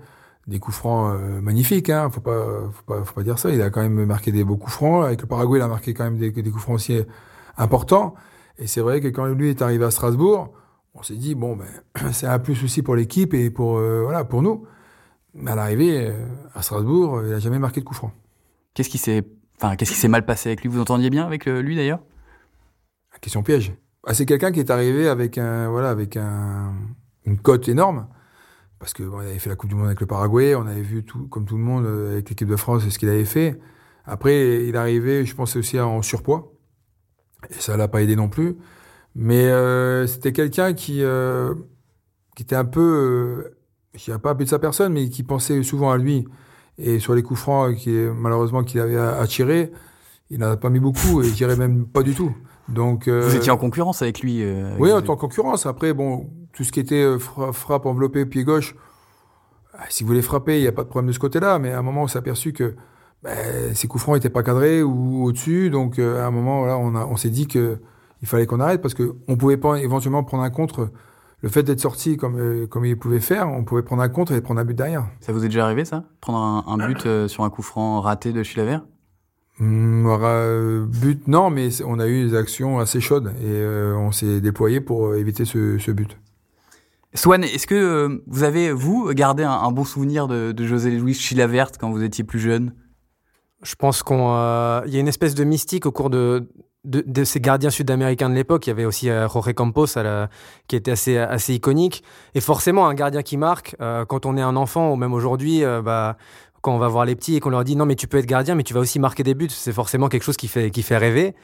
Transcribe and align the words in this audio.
des 0.50 0.59
coups 0.59 0.76
francs 0.76 1.14
euh, 1.14 1.40
magnifiques, 1.40 1.88
hein, 1.90 2.11
faut 2.11 2.21
pas, 2.21 2.45
faut 2.73 2.83
pas, 2.85 3.04
faut 3.04 3.14
pas 3.14 3.23
dire 3.23 3.38
ça. 3.38 3.50
Il 3.50 3.62
a 3.62 3.71
quand 3.71 3.80
même 3.80 4.04
marqué 4.04 4.33
des 4.33 4.45
beaux 4.45 4.57
coups 4.57 4.73
francs. 4.73 5.04
Avec 5.04 5.23
le 5.23 5.26
Paraguay, 5.26 5.61
il 5.61 5.62
a 5.62 5.69
marqué 5.69 5.95
quand 5.95 6.04
même 6.04 6.19
des, 6.19 6.30
des 6.30 6.50
coups 6.50 6.62
francs 6.62 6.75
aussi 6.75 7.00
importants. 7.57 8.14
Et 8.59 8.66
c'est 8.66 8.80
vrai 8.80 9.00
que 9.00 9.09
quand 9.09 9.26
lui 9.26 9.49
est 9.49 9.62
arrivé 9.62 9.85
à 9.85 9.90
Strasbourg, 9.90 10.52
on 10.95 11.02
s'est 11.02 11.14
dit 11.14 11.35
bon, 11.35 11.57
ben, 11.57 12.12
c'est 12.12 12.26
un 12.26 12.38
plus 12.40 12.62
aussi 12.64 12.83
pour 12.83 12.97
l'équipe 12.97 13.33
et 13.33 13.49
pour 13.50 13.78
euh, 13.78 14.02
voilà 14.02 14.25
pour 14.25 14.42
nous. 14.42 14.66
Mais 15.35 15.52
à 15.52 15.54
l'arrivée 15.54 16.09
euh, 16.09 16.26
à 16.54 16.62
Strasbourg, 16.62 17.23
il 17.25 17.33
a 17.33 17.38
jamais 17.38 17.61
marqué 17.61 17.80
de 17.80 17.87
coups 17.87 17.99
francs. 17.99 18.12
Qu'est-ce 18.75 18.90
qui 18.90 18.99
s'est, 18.99 19.25
enfin, 19.57 19.76
qu'est-ce 19.76 19.92
qui 19.92 19.97
s'est 19.97 20.09
mal 20.09 20.26
passé 20.26 20.49
avec 20.49 20.62
lui? 20.62 20.69
Vous 20.69 20.80
entendiez 20.80 21.11
bien 21.11 21.25
avec 21.25 21.47
lui 21.47 21.76
d'ailleurs? 21.76 22.00
Question 23.21 23.42
piège. 23.42 23.73
Ah, 24.07 24.14
c'est 24.14 24.26
quelqu'un 24.26 24.50
qui 24.50 24.61
est 24.61 24.71
arrivé 24.71 25.09
avec 25.09 25.37
un, 25.38 25.69
voilà, 25.69 25.90
avec 25.90 26.16
un, 26.16 26.73
une 27.26 27.38
cote 27.38 27.69
énorme 27.69 28.07
parce 28.80 28.94
que 28.94 29.02
avait 29.02 29.38
fait 29.38 29.50
la 29.50 29.56
Coupe 29.56 29.68
du 29.68 29.76
Monde 29.76 29.87
avec 29.87 30.00
le 30.00 30.06
Paraguay, 30.06 30.56
on 30.56 30.66
avait 30.66 30.80
vu 30.80 31.04
tout, 31.04 31.28
comme 31.28 31.44
tout 31.44 31.56
le 31.56 31.62
monde 31.62 31.84
euh, 31.84 32.12
avec 32.14 32.30
l'équipe 32.30 32.49
de 32.49 32.56
France 32.56 32.88
ce 32.88 32.99
qu'il 32.99 33.08
avait 33.08 33.25
fait. 33.25 33.60
Après, 34.06 34.66
il 34.66 34.76
arrivait, 34.76 35.25
je 35.25 35.34
pense 35.37 35.54
aussi 35.54 35.78
en 35.78 36.02
surpoids, 36.02 36.52
et 37.50 37.60
ça 37.60 37.76
l'a 37.76 37.87
pas 37.87 38.02
aidé 38.02 38.16
non 38.16 38.28
plus. 38.28 38.56
Mais 39.14 39.46
euh, 39.46 40.06
c'était 40.06 40.32
quelqu'un 40.32 40.72
qui 40.72 41.02
euh, 41.02 41.54
qui 42.37 42.42
était 42.42 42.56
un 42.56 42.64
peu, 42.64 42.80
euh, 42.80 43.56
je 43.94 44.04
dirais 44.04 44.18
pas 44.18 44.34
peu 44.34 44.44
de 44.44 44.49
sa 44.49 44.58
personne, 44.58 44.92
mais 44.92 45.08
qui 45.08 45.22
pensait 45.22 45.62
souvent 45.62 45.90
à 45.90 45.99
lui 45.99 46.26
et 46.78 46.99
sur 46.99 47.14
les 47.14 47.22
coups 47.22 47.40
francs 47.40 47.76
qui 47.76 47.90
malheureusement 47.90 48.64
qu'il 48.64 48.80
avait 48.80 49.26
tirer, 49.26 49.72
il 50.30 50.38
n'en 50.38 50.52
a 50.52 50.56
pas 50.56 50.70
mis 50.70 50.80
beaucoup 50.80 51.22
et 51.22 51.26
il 51.26 51.34
tirait 51.34 51.56
même 51.56 51.87
pas 51.87 52.02
du 52.02 52.14
tout. 52.14 52.34
Donc 52.70 53.08
vous 53.08 53.36
étiez 53.36 53.50
en 53.50 53.56
concurrence 53.56 54.02
avec 54.02 54.20
lui. 54.20 54.44
oui, 54.78 54.92
en 54.92 55.16
concurrence. 55.16 55.66
Après, 55.66 55.92
bon, 55.92 56.28
tout 56.52 56.64
ce 56.64 56.72
qui 56.72 56.80
était 56.80 57.02
euh, 57.02 57.18
frappe 57.18 57.86
enveloppée 57.86 58.26
pied 58.26 58.44
gauche, 58.44 58.74
ah, 59.74 59.84
si 59.88 60.02
vous 60.02 60.08
voulez 60.08 60.22
frapper, 60.22 60.58
il 60.58 60.62
n'y 60.62 60.68
a 60.68 60.72
pas 60.72 60.82
de 60.82 60.88
problème 60.88 61.08
de 61.08 61.12
ce 61.12 61.18
côté-là. 61.18 61.58
Mais 61.58 61.72
à 61.72 61.78
un 61.78 61.82
moment, 61.82 62.02
on 62.02 62.06
s'est 62.06 62.18
aperçu 62.18 62.52
que 62.52 62.74
ben, 63.22 63.74
ces 63.74 63.86
coups 63.86 64.02
francs 64.02 64.14
n'étaient 64.16 64.30
pas 64.30 64.42
cadrés 64.42 64.82
ou 64.82 65.24
au-dessus. 65.24 65.70
Donc 65.70 65.98
euh, 65.98 66.22
à 66.22 66.26
un 66.26 66.30
moment, 66.30 66.66
là, 66.66 66.76
on, 66.76 66.94
on 66.94 67.16
s'est 67.16 67.30
dit 67.30 67.46
que 67.46 67.78
il 68.22 68.28
fallait 68.28 68.46
qu'on 68.46 68.60
arrête 68.60 68.82
parce 68.82 68.94
qu'on 68.94 69.36
pouvait 69.36 69.56
pas 69.56 69.78
éventuellement 69.78 70.24
prendre 70.24 70.42
un 70.42 70.50
contre. 70.50 70.90
Le 71.42 71.48
fait 71.48 71.62
d'être 71.62 71.80
sorti 71.80 72.18
comme, 72.18 72.38
euh, 72.38 72.66
comme 72.66 72.84
il 72.84 72.98
pouvait 72.98 73.20
faire, 73.20 73.48
on 73.48 73.64
pouvait 73.64 73.82
prendre 73.82 74.02
un 74.02 74.10
contre 74.10 74.32
et 74.32 74.42
prendre 74.42 74.60
un 74.60 74.64
but 74.64 74.74
derrière. 74.74 75.06
Ça 75.20 75.32
vous 75.32 75.42
est 75.42 75.48
déjà 75.48 75.64
arrivé, 75.64 75.86
ça? 75.86 76.04
Prendre 76.20 76.68
un, 76.68 76.86
but 76.86 77.28
sur 77.28 77.44
un 77.44 77.50
coup 77.50 77.62
franc 77.62 78.02
raté 78.02 78.34
de 78.34 78.42
Chilavert 78.42 78.82
But, 79.60 81.28
non, 81.28 81.50
mais 81.50 81.68
on 81.82 81.98
a 81.98 82.06
eu 82.06 82.28
des 82.28 82.34
actions 82.34 82.78
assez 82.78 83.00
chaudes 83.00 83.32
et 83.42 83.64
on 83.94 84.10
s'est 84.10 84.40
déployé 84.40 84.80
pour 84.80 85.14
éviter 85.14 85.44
ce, 85.44 85.78
ce 85.78 85.90
but. 85.90 86.16
Swan, 87.14 87.42
est-ce 87.42 87.66
que 87.66 87.74
euh, 87.74 88.22
vous 88.28 88.44
avez, 88.44 88.70
vous, 88.72 89.12
gardé 89.14 89.42
un, 89.42 89.72
bon 89.72 89.84
souvenir 89.84 90.28
de, 90.28 90.54
José 90.64 90.90
Luis 90.90 91.14
Chilavert 91.14 91.72
quand 91.78 91.90
vous 91.90 92.02
étiez 92.04 92.22
plus 92.22 92.38
jeune? 92.38 92.72
Je 93.62 93.74
pense 93.74 94.02
qu'il 94.02 94.16
euh, 94.16 94.82
y 94.86 94.96
a 94.96 95.00
une 95.00 95.08
espèce 95.08 95.34
de 95.34 95.42
mystique 95.42 95.86
au 95.86 95.92
cours 95.92 96.08
de, 96.08 96.48
de, 96.84 97.24
ces 97.24 97.40
gardiens 97.40 97.70
sud-américains 97.70 98.30
de 98.30 98.34
l'époque. 98.34 98.66
Il 98.66 98.70
y 98.70 98.72
avait 98.72 98.84
aussi 98.84 99.10
euh, 99.10 99.28
Jorge 99.28 99.52
Campos 99.54 99.86
qui 100.68 100.76
était 100.76 100.92
assez, 100.92 101.18
assez 101.18 101.52
iconique. 101.52 102.04
Et 102.34 102.40
forcément, 102.40 102.86
un 102.86 102.94
gardien 102.94 103.22
qui 103.22 103.36
marque, 103.36 103.76
quand 104.08 104.24
on 104.24 104.36
est 104.36 104.42
un 104.42 104.54
enfant 104.54 104.92
ou 104.92 104.96
même 104.96 105.12
aujourd'hui, 105.12 105.62
bah, 105.82 106.16
quand 106.60 106.74
on 106.74 106.78
va 106.78 106.88
voir 106.88 107.04
les 107.04 107.16
petits 107.16 107.36
et 107.36 107.40
qu'on 107.40 107.50
leur 107.50 107.64
dit 107.64 107.76
non 107.76 107.86
mais 107.86 107.96
tu 107.96 108.06
peux 108.06 108.18
être 108.18 108.26
gardien 108.26 108.54
mais 108.54 108.62
tu 108.62 108.74
vas 108.74 108.80
aussi 108.80 108.98
marquer 108.98 109.22
des 109.22 109.34
buts, 109.34 109.48
c'est 109.50 109.72
forcément 109.72 110.08
quelque 110.08 110.22
chose 110.24 110.36
qui 110.36 110.48
fait, 110.48 110.70
qui 110.70 110.82
fait 110.82 110.96
rêver. 110.96 111.34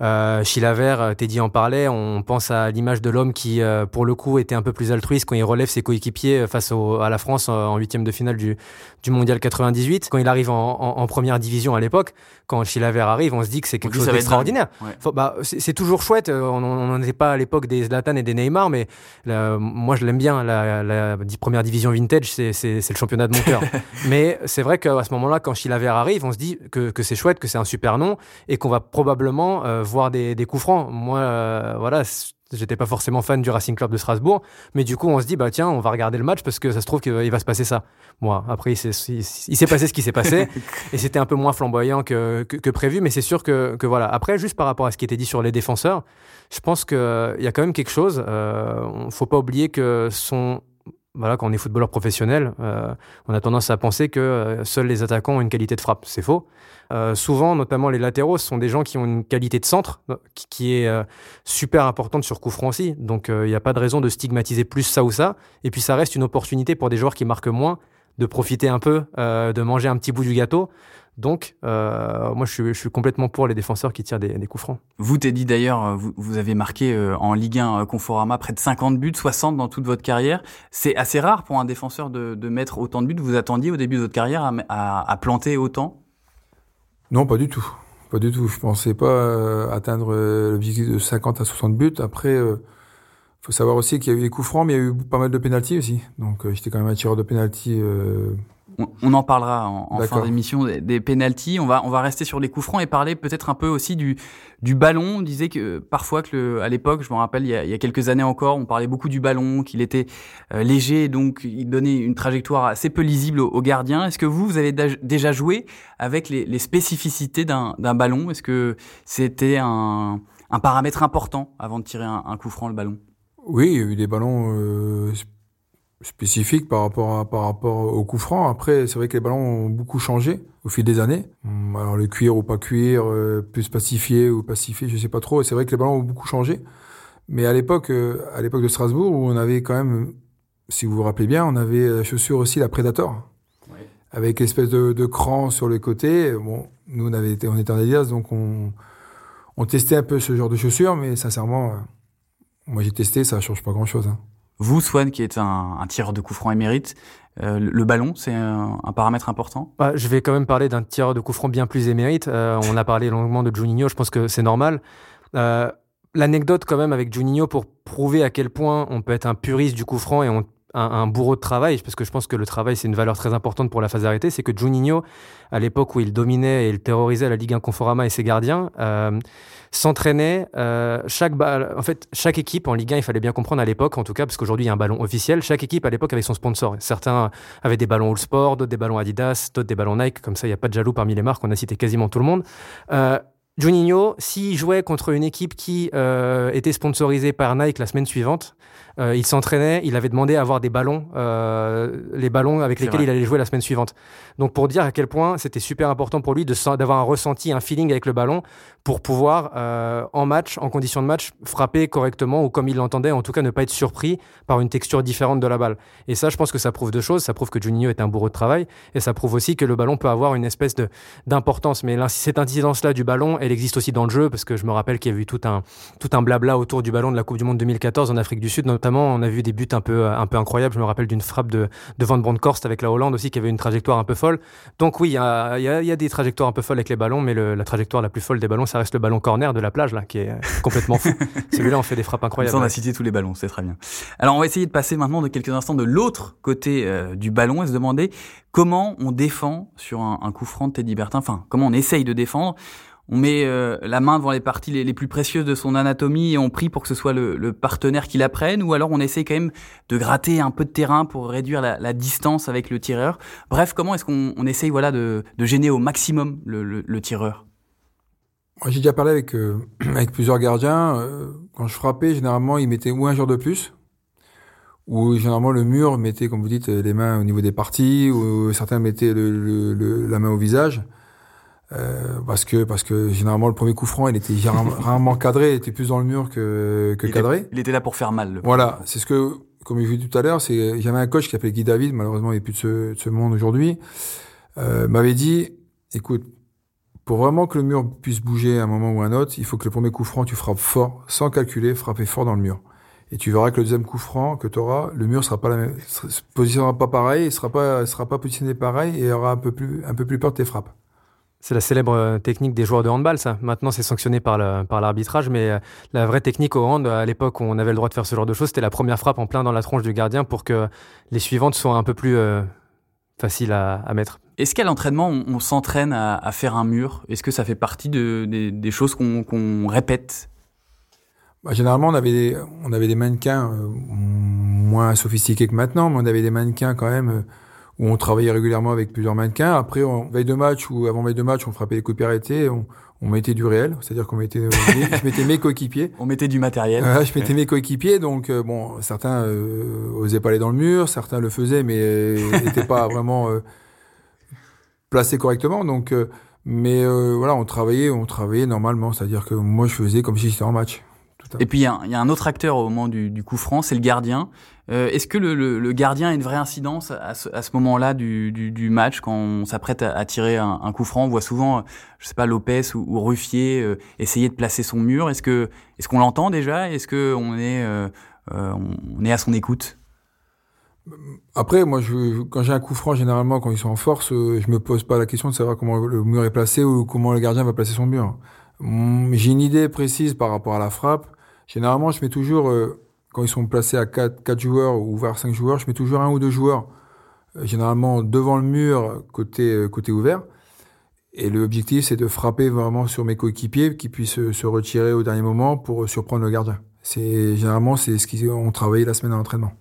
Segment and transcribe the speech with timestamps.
[0.00, 4.04] Euh, Chilavert, euh, Teddy en parlait, on pense à l'image de l'homme qui, euh, pour
[4.04, 7.18] le coup, était un peu plus altruiste quand il relève ses coéquipiers face à la
[7.18, 8.56] France en huitième de finale du,
[9.02, 10.08] du Mondial 98.
[10.10, 12.14] Quand il arrive en, première division à l'époque,
[12.46, 14.68] quand Chilavert arrive, on se dit que c'est quelque chose d'extraordinaire.
[15.14, 18.70] Bah, c'est toujours chouette, on n'en était pas à l'époque des Zlatan et des Neymar,
[18.70, 18.86] mais
[19.26, 23.62] moi je l'aime bien, la, la, première division vintage, c'est le championnat de mon cœur.
[24.08, 27.16] mais c'est vrai qu'à ce moment-là, quand Chilavert arrive, on se dit que, que c'est
[27.16, 28.16] chouette, que c'est un super nom,
[28.48, 30.88] et qu'on va probablement voir des, des coups francs.
[30.90, 32.02] Moi, euh, voilà,
[32.52, 34.42] j'étais pas forcément fan du Racing Club de Strasbourg,
[34.74, 36.70] mais du coup, on se dit, bah tiens, on va regarder le match parce que
[36.72, 37.84] ça se trouve qu'il va se passer ça.
[38.20, 40.48] Moi, après, il s'est passé ce qui s'est passé,
[40.92, 44.06] et c'était un peu moins flamboyant que, que, prévu, mais c'est sûr que, que, voilà.
[44.06, 46.04] Après, juste par rapport à ce qui était dit sur les défenseurs,
[46.52, 46.96] je pense qu'il
[47.38, 48.22] y a quand même quelque chose.
[48.26, 50.60] Euh, faut pas oublier que son
[51.14, 52.94] voilà, quand on est footballeur professionnel, euh,
[53.28, 56.06] on a tendance à penser que euh, seuls les attaquants ont une qualité de frappe.
[56.06, 56.46] C'est faux.
[56.90, 60.00] Euh, souvent, notamment les latéraux, ce sont des gens qui ont une qualité de centre
[60.34, 60.90] qui, est
[61.44, 62.70] super importante sur coup franc.
[62.96, 65.36] Donc, il n'y a pas de raison de stigmatiser plus ça ou ça.
[65.64, 67.78] Et puis, ça reste une opportunité pour des joueurs qui marquent moins
[68.18, 70.70] de profiter un peu, de manger un petit bout du gâteau.
[71.18, 74.78] Donc, euh, moi, je suis, complètement pour les défenseurs qui tirent des, coups francs.
[74.96, 78.98] Vous, Teddy, d'ailleurs, euh, vous, avez marqué euh, en Ligue 1 Conforama près de 50
[78.98, 80.42] buts, 60 dans toute votre carrière.
[80.70, 83.16] C'est assez rare pour un défenseur de, mettre autant de buts.
[83.18, 86.02] Vous attendiez au début de votre carrière à, planter autant?
[87.10, 87.64] Non, pas du tout.
[88.10, 88.48] Pas du tout.
[88.48, 91.92] Je pensais pas atteindre l'objectif de 50 à 60 buts.
[91.98, 92.56] Après, il
[93.42, 94.94] faut savoir aussi qu'il y a eu des coups francs, mais il y a eu
[94.94, 96.00] pas mal de pénalties aussi.
[96.18, 97.80] Donc, j'étais quand même un tireur de pénalty
[99.02, 101.58] on, en parlera en, fin d'émission des, des pénalties.
[101.60, 103.96] On va, on va rester sur les coups francs et parler peut-être un peu aussi
[103.96, 104.16] du,
[104.62, 105.18] du ballon.
[105.18, 108.08] On disait que parfois que le, à l'époque, je me rappelle, il y, a, quelques
[108.08, 110.06] années encore, on parlait beaucoup du ballon, qu'il était
[110.54, 114.06] euh, léger, donc il donnait une trajectoire assez peu lisible aux, gardiens.
[114.06, 115.66] Est-ce que vous, vous avez déjà joué
[115.98, 118.30] avec les, spécificités d'un ballon?
[118.30, 120.20] Est-ce que c'était un,
[120.62, 122.98] paramètre important avant de tirer un, coup franc le ballon?
[123.44, 125.12] Oui, il y a eu des ballons euh,
[126.02, 128.48] spécifique par rapport à, par rapport au coup franc.
[128.48, 131.26] Après, c'est vrai que les ballons ont beaucoup changé au fil des années.
[131.44, 135.20] Hum, alors le cuir ou pas cuir, euh, plus pacifié ou pacifié, je sais pas
[135.20, 135.42] trop.
[135.42, 136.60] C'est vrai que les ballons ont beaucoup changé.
[137.28, 140.12] Mais à l'époque, euh, à l'époque de Strasbourg, où on avait quand même,
[140.68, 143.28] si vous vous rappelez bien, on avait la chaussure aussi la Predator,
[144.10, 146.32] avec l'espèce de, de cran sur le côté.
[146.32, 148.72] Bon, nous on avait été, on était en Adidas, donc on,
[149.56, 151.76] on testait un peu ce genre de chaussures, mais sincèrement, euh,
[152.66, 154.08] moi j'ai testé, ça change pas grand chose.
[154.08, 154.18] Hein.
[154.58, 156.94] Vous, Swan, qui êtes un, tireur de coup franc émérite,
[157.42, 159.72] euh, le ballon, c'est un, paramètre important?
[159.78, 162.28] Bah, Je vais quand même parler d'un tireur de coup franc bien plus émérite.
[162.28, 164.80] Euh, on a parlé longuement de Juninho, je pense que c'est normal.
[165.34, 165.70] Euh,
[166.14, 169.74] l'anecdote quand même avec Juninho pour prouver à quel point on peut être un puriste
[169.74, 172.46] du coup franc et on un, bourreau de travail, parce que je pense que le
[172.46, 175.02] travail, c'est une valeur très importante pour la phase arrêtée, c'est que Juninho,
[175.50, 178.70] à l'époque où il dominait et il terrorisait la Ligue 1 Conforama et ses gardiens,
[178.78, 179.18] euh,
[179.70, 183.64] s'entraînait euh, chaque en fait chaque équipe en Ligue 1 il fallait bien comprendre à
[183.64, 185.90] l'époque en tout cas parce qu'aujourd'hui il y a un ballon officiel chaque équipe à
[185.90, 186.76] l'époque avait son sponsor.
[186.78, 187.30] Certains
[187.62, 190.46] avaient des ballons All Sport d'autres des ballons Adidas d'autres des ballons Nike comme ça
[190.46, 192.26] il n'y a pas de jaloux parmi les marques on a cité quasiment tout le
[192.26, 192.42] monde.
[192.92, 193.18] Euh,
[193.56, 195.90] Juninho, s'il jouait contre une équipe qui
[196.52, 198.56] était sponsorisée par Nike la semaine suivante,
[198.98, 203.00] euh, il s'entraînait, il avait demandé à avoir des ballons, euh, les ballons avec lesquels
[203.02, 203.94] il allait jouer la semaine suivante.
[204.38, 207.60] Donc pour dire à quel point c'était super important pour lui d'avoir un ressenti, un
[207.60, 208.42] feeling avec le ballon
[208.84, 213.12] pour pouvoir euh, en match, en condition de match, frapper correctement ou comme il l'entendait,
[213.12, 215.76] en tout cas ne pas être surpris par une texture différente de la balle.
[216.08, 217.22] Et ça, je pense que ça prouve deux choses.
[217.22, 219.76] Ça prouve que Juninho est un bourreau de travail et ça prouve aussi que le
[219.76, 220.88] ballon peut avoir une espèce de
[221.26, 221.84] d'importance.
[221.84, 224.72] Mais cette incidence-là du ballon, elle existe aussi dans le jeu parce que je me
[224.72, 225.62] rappelle qu'il y a eu tout un
[226.00, 228.48] tout un blabla autour du ballon de la Coupe du Monde 2014 en Afrique du
[228.48, 230.74] Sud, notamment, on a vu des buts un peu, un peu incroyables.
[230.74, 231.68] Je me rappelle d'une frappe de,
[231.98, 234.40] de Van Bronckhorst avec la Hollande aussi, qui avait une trajectoire un peu folle.
[234.80, 236.88] Donc oui, il y a, y, a, y a, des trajectoires un peu folles avec
[236.88, 239.20] les ballons, mais le, la trajectoire la plus folle des ballons, ça reste le ballon
[239.20, 241.10] corner de la plage, là, qui est complètement fou.
[241.52, 242.56] Celui-là, on fait des frappes incroyables.
[242.56, 243.76] on a cité tous les ballons, c'est très bien.
[244.18, 247.30] Alors, on va essayer de passer maintenant de quelques instants de l'autre côté euh, du
[247.30, 248.10] ballon et se demander
[248.50, 251.18] comment on défend sur un, un coup franc de Teddy Bertin.
[251.18, 252.56] Enfin, comment on essaye de défendre
[253.08, 256.38] on met euh, la main devant les parties les, plus précieuses de son anatomie et
[256.38, 259.24] on prie pour que ce soit le, partenaire qui la prenne, ou alors on essaie
[259.24, 259.50] quand même
[259.88, 263.18] de gratter un peu de terrain pour réduire la, distance avec le tireur.
[263.50, 267.46] Bref, comment est-ce qu'on essaye voilà de, gêner au maximum le, tireur?
[268.66, 269.58] J'ai déjà parlé avec euh,
[270.12, 270.96] plusieurs gardiens.
[270.96, 273.74] Euh, quand je frappais, généralement, ils mettaient ou un jour de plus,
[274.86, 278.52] ou généralement le mur mettait, comme vous dites, les mains au niveau des parties, ou
[278.52, 280.82] certains mettaient la main au visage.
[281.74, 284.34] Euh, parce que parce que généralement le premier coup franc il était
[284.80, 287.48] rarement cadré, il était plus dans le mur que, que cadré.
[287.50, 288.40] il était là pour faire mal.
[288.44, 289.32] voilà, c'est ce que
[289.64, 292.32] comme je vu tout à l'heure, c'est j'avais un coach qui s'appelait Guy David, malheureusement
[292.32, 293.78] il n'est plus de ce, de ce monde aujourd'hui,
[294.58, 295.50] euh, m'avait dit,
[295.94, 296.24] écoute,
[297.04, 299.44] pour vraiment que le mur puisse bouger à un moment ou à un autre, il
[299.44, 302.42] faut que le premier coup franc tu frappes fort, sans calculer, frapper fort dans le
[302.42, 302.60] mur.
[303.10, 305.50] Et tu verras que le deuxième coup franc que tu auras, le mur sera pas
[305.50, 309.32] la même, se positionnera pas pareil, il sera pas, sera pas positionné pareil et aura
[309.32, 310.70] un peu plus, un peu plus peur de tes frappes.
[311.42, 313.36] C'est la célèbre euh, technique des joueurs de handball, ça.
[313.42, 315.58] Maintenant, c'est sanctionné par l'arbitrage, mais euh,
[315.92, 318.14] la vraie technique au hand, à l'époque où on avait le droit de faire ce
[318.16, 320.44] genre de choses, c'était la première frappe en plein dans la tronche du gardien pour
[320.44, 320.68] que
[321.10, 322.42] les suivantes soient un peu plus euh,
[323.20, 324.20] faciles à, à mettre.
[324.38, 327.04] Est-ce qu'à l'entraînement, on, s'entraîne à, faire un mur?
[327.08, 330.30] Est-ce que ça fait partie de, des, choses qu'on répète?
[331.44, 335.96] Bah, Généralement, on avait des, on avait des mannequins euh, moins sophistiqués que maintenant, mais
[335.98, 337.22] on avait des mannequins quand même euh,
[337.78, 339.54] où on travaillait régulièrement avec plusieurs mannequins.
[339.54, 342.48] Après, en veille de match ou avant veille de match, on frappait les coups de
[342.48, 342.66] on,
[343.02, 345.92] on mettait du réel, c'est-à-dire qu'on mettait, je mettais mes coéquipiers.
[345.98, 346.84] On mettait du matériel.
[346.84, 350.88] je mettais mes coéquipiers, donc euh, bon, certains euh, osaient pas aller dans le mur,
[350.88, 353.42] certains le faisaient, mais euh, n'étaient pas vraiment euh,
[354.88, 355.64] placés correctement.
[355.64, 355.92] Donc,
[356.44, 360.44] mais voilà, on travaillait, on travaillait normalement, c'est-à-dire que moi je faisais comme si j'étais
[360.44, 360.82] en match.
[361.40, 363.62] Et puis il y, y, a un autre acteur au moment du, du coup franc,
[363.62, 364.28] c'est le gardien.
[364.70, 367.50] Euh, Est-ce que le, le, le, gardien a une vraie incidence à ce, à ce
[367.54, 371.04] moment-là du, du, du, match quand on s'apprête à, à, tirer un, un, coup franc?
[371.04, 371.64] On voit souvent,
[371.98, 375.10] je sais pas, Lopez ou, ou Ruffier euh, essayer de placer son mur.
[375.10, 376.70] Est-ce que est-ce qu'on l'entend déjà?
[376.70, 377.88] Est-ce que on est euh,
[378.32, 378.52] euh,
[378.98, 379.78] on est à son écoute?
[381.34, 384.50] Après, moi, je, quand j'ai un coup franc, généralement, quand ils sont en force, je
[384.50, 387.20] me pose pas la question de savoir comment le mur est placé ou comment le
[387.20, 388.16] gardien va placer son mur.
[388.60, 391.06] J'ai une idée précise par rapport à la frappe.
[391.46, 392.80] Généralement, je mets toujours, euh,
[393.12, 396.00] quand ils sont placés à 4, 4 joueurs ou vers 5 joueurs, je mets toujours
[396.00, 396.68] un ou deux joueurs,
[397.36, 400.22] euh, généralement devant le mur, côté, euh, côté ouvert.
[401.12, 405.22] Et l'objectif, c'est de frapper vraiment sur mes coéquipiers qui puissent se retirer au dernier
[405.22, 406.58] moment pour surprendre le gardien.
[406.80, 409.52] C'est généralement c'est ce qu'ils ont travaillé la semaine d'entraînement.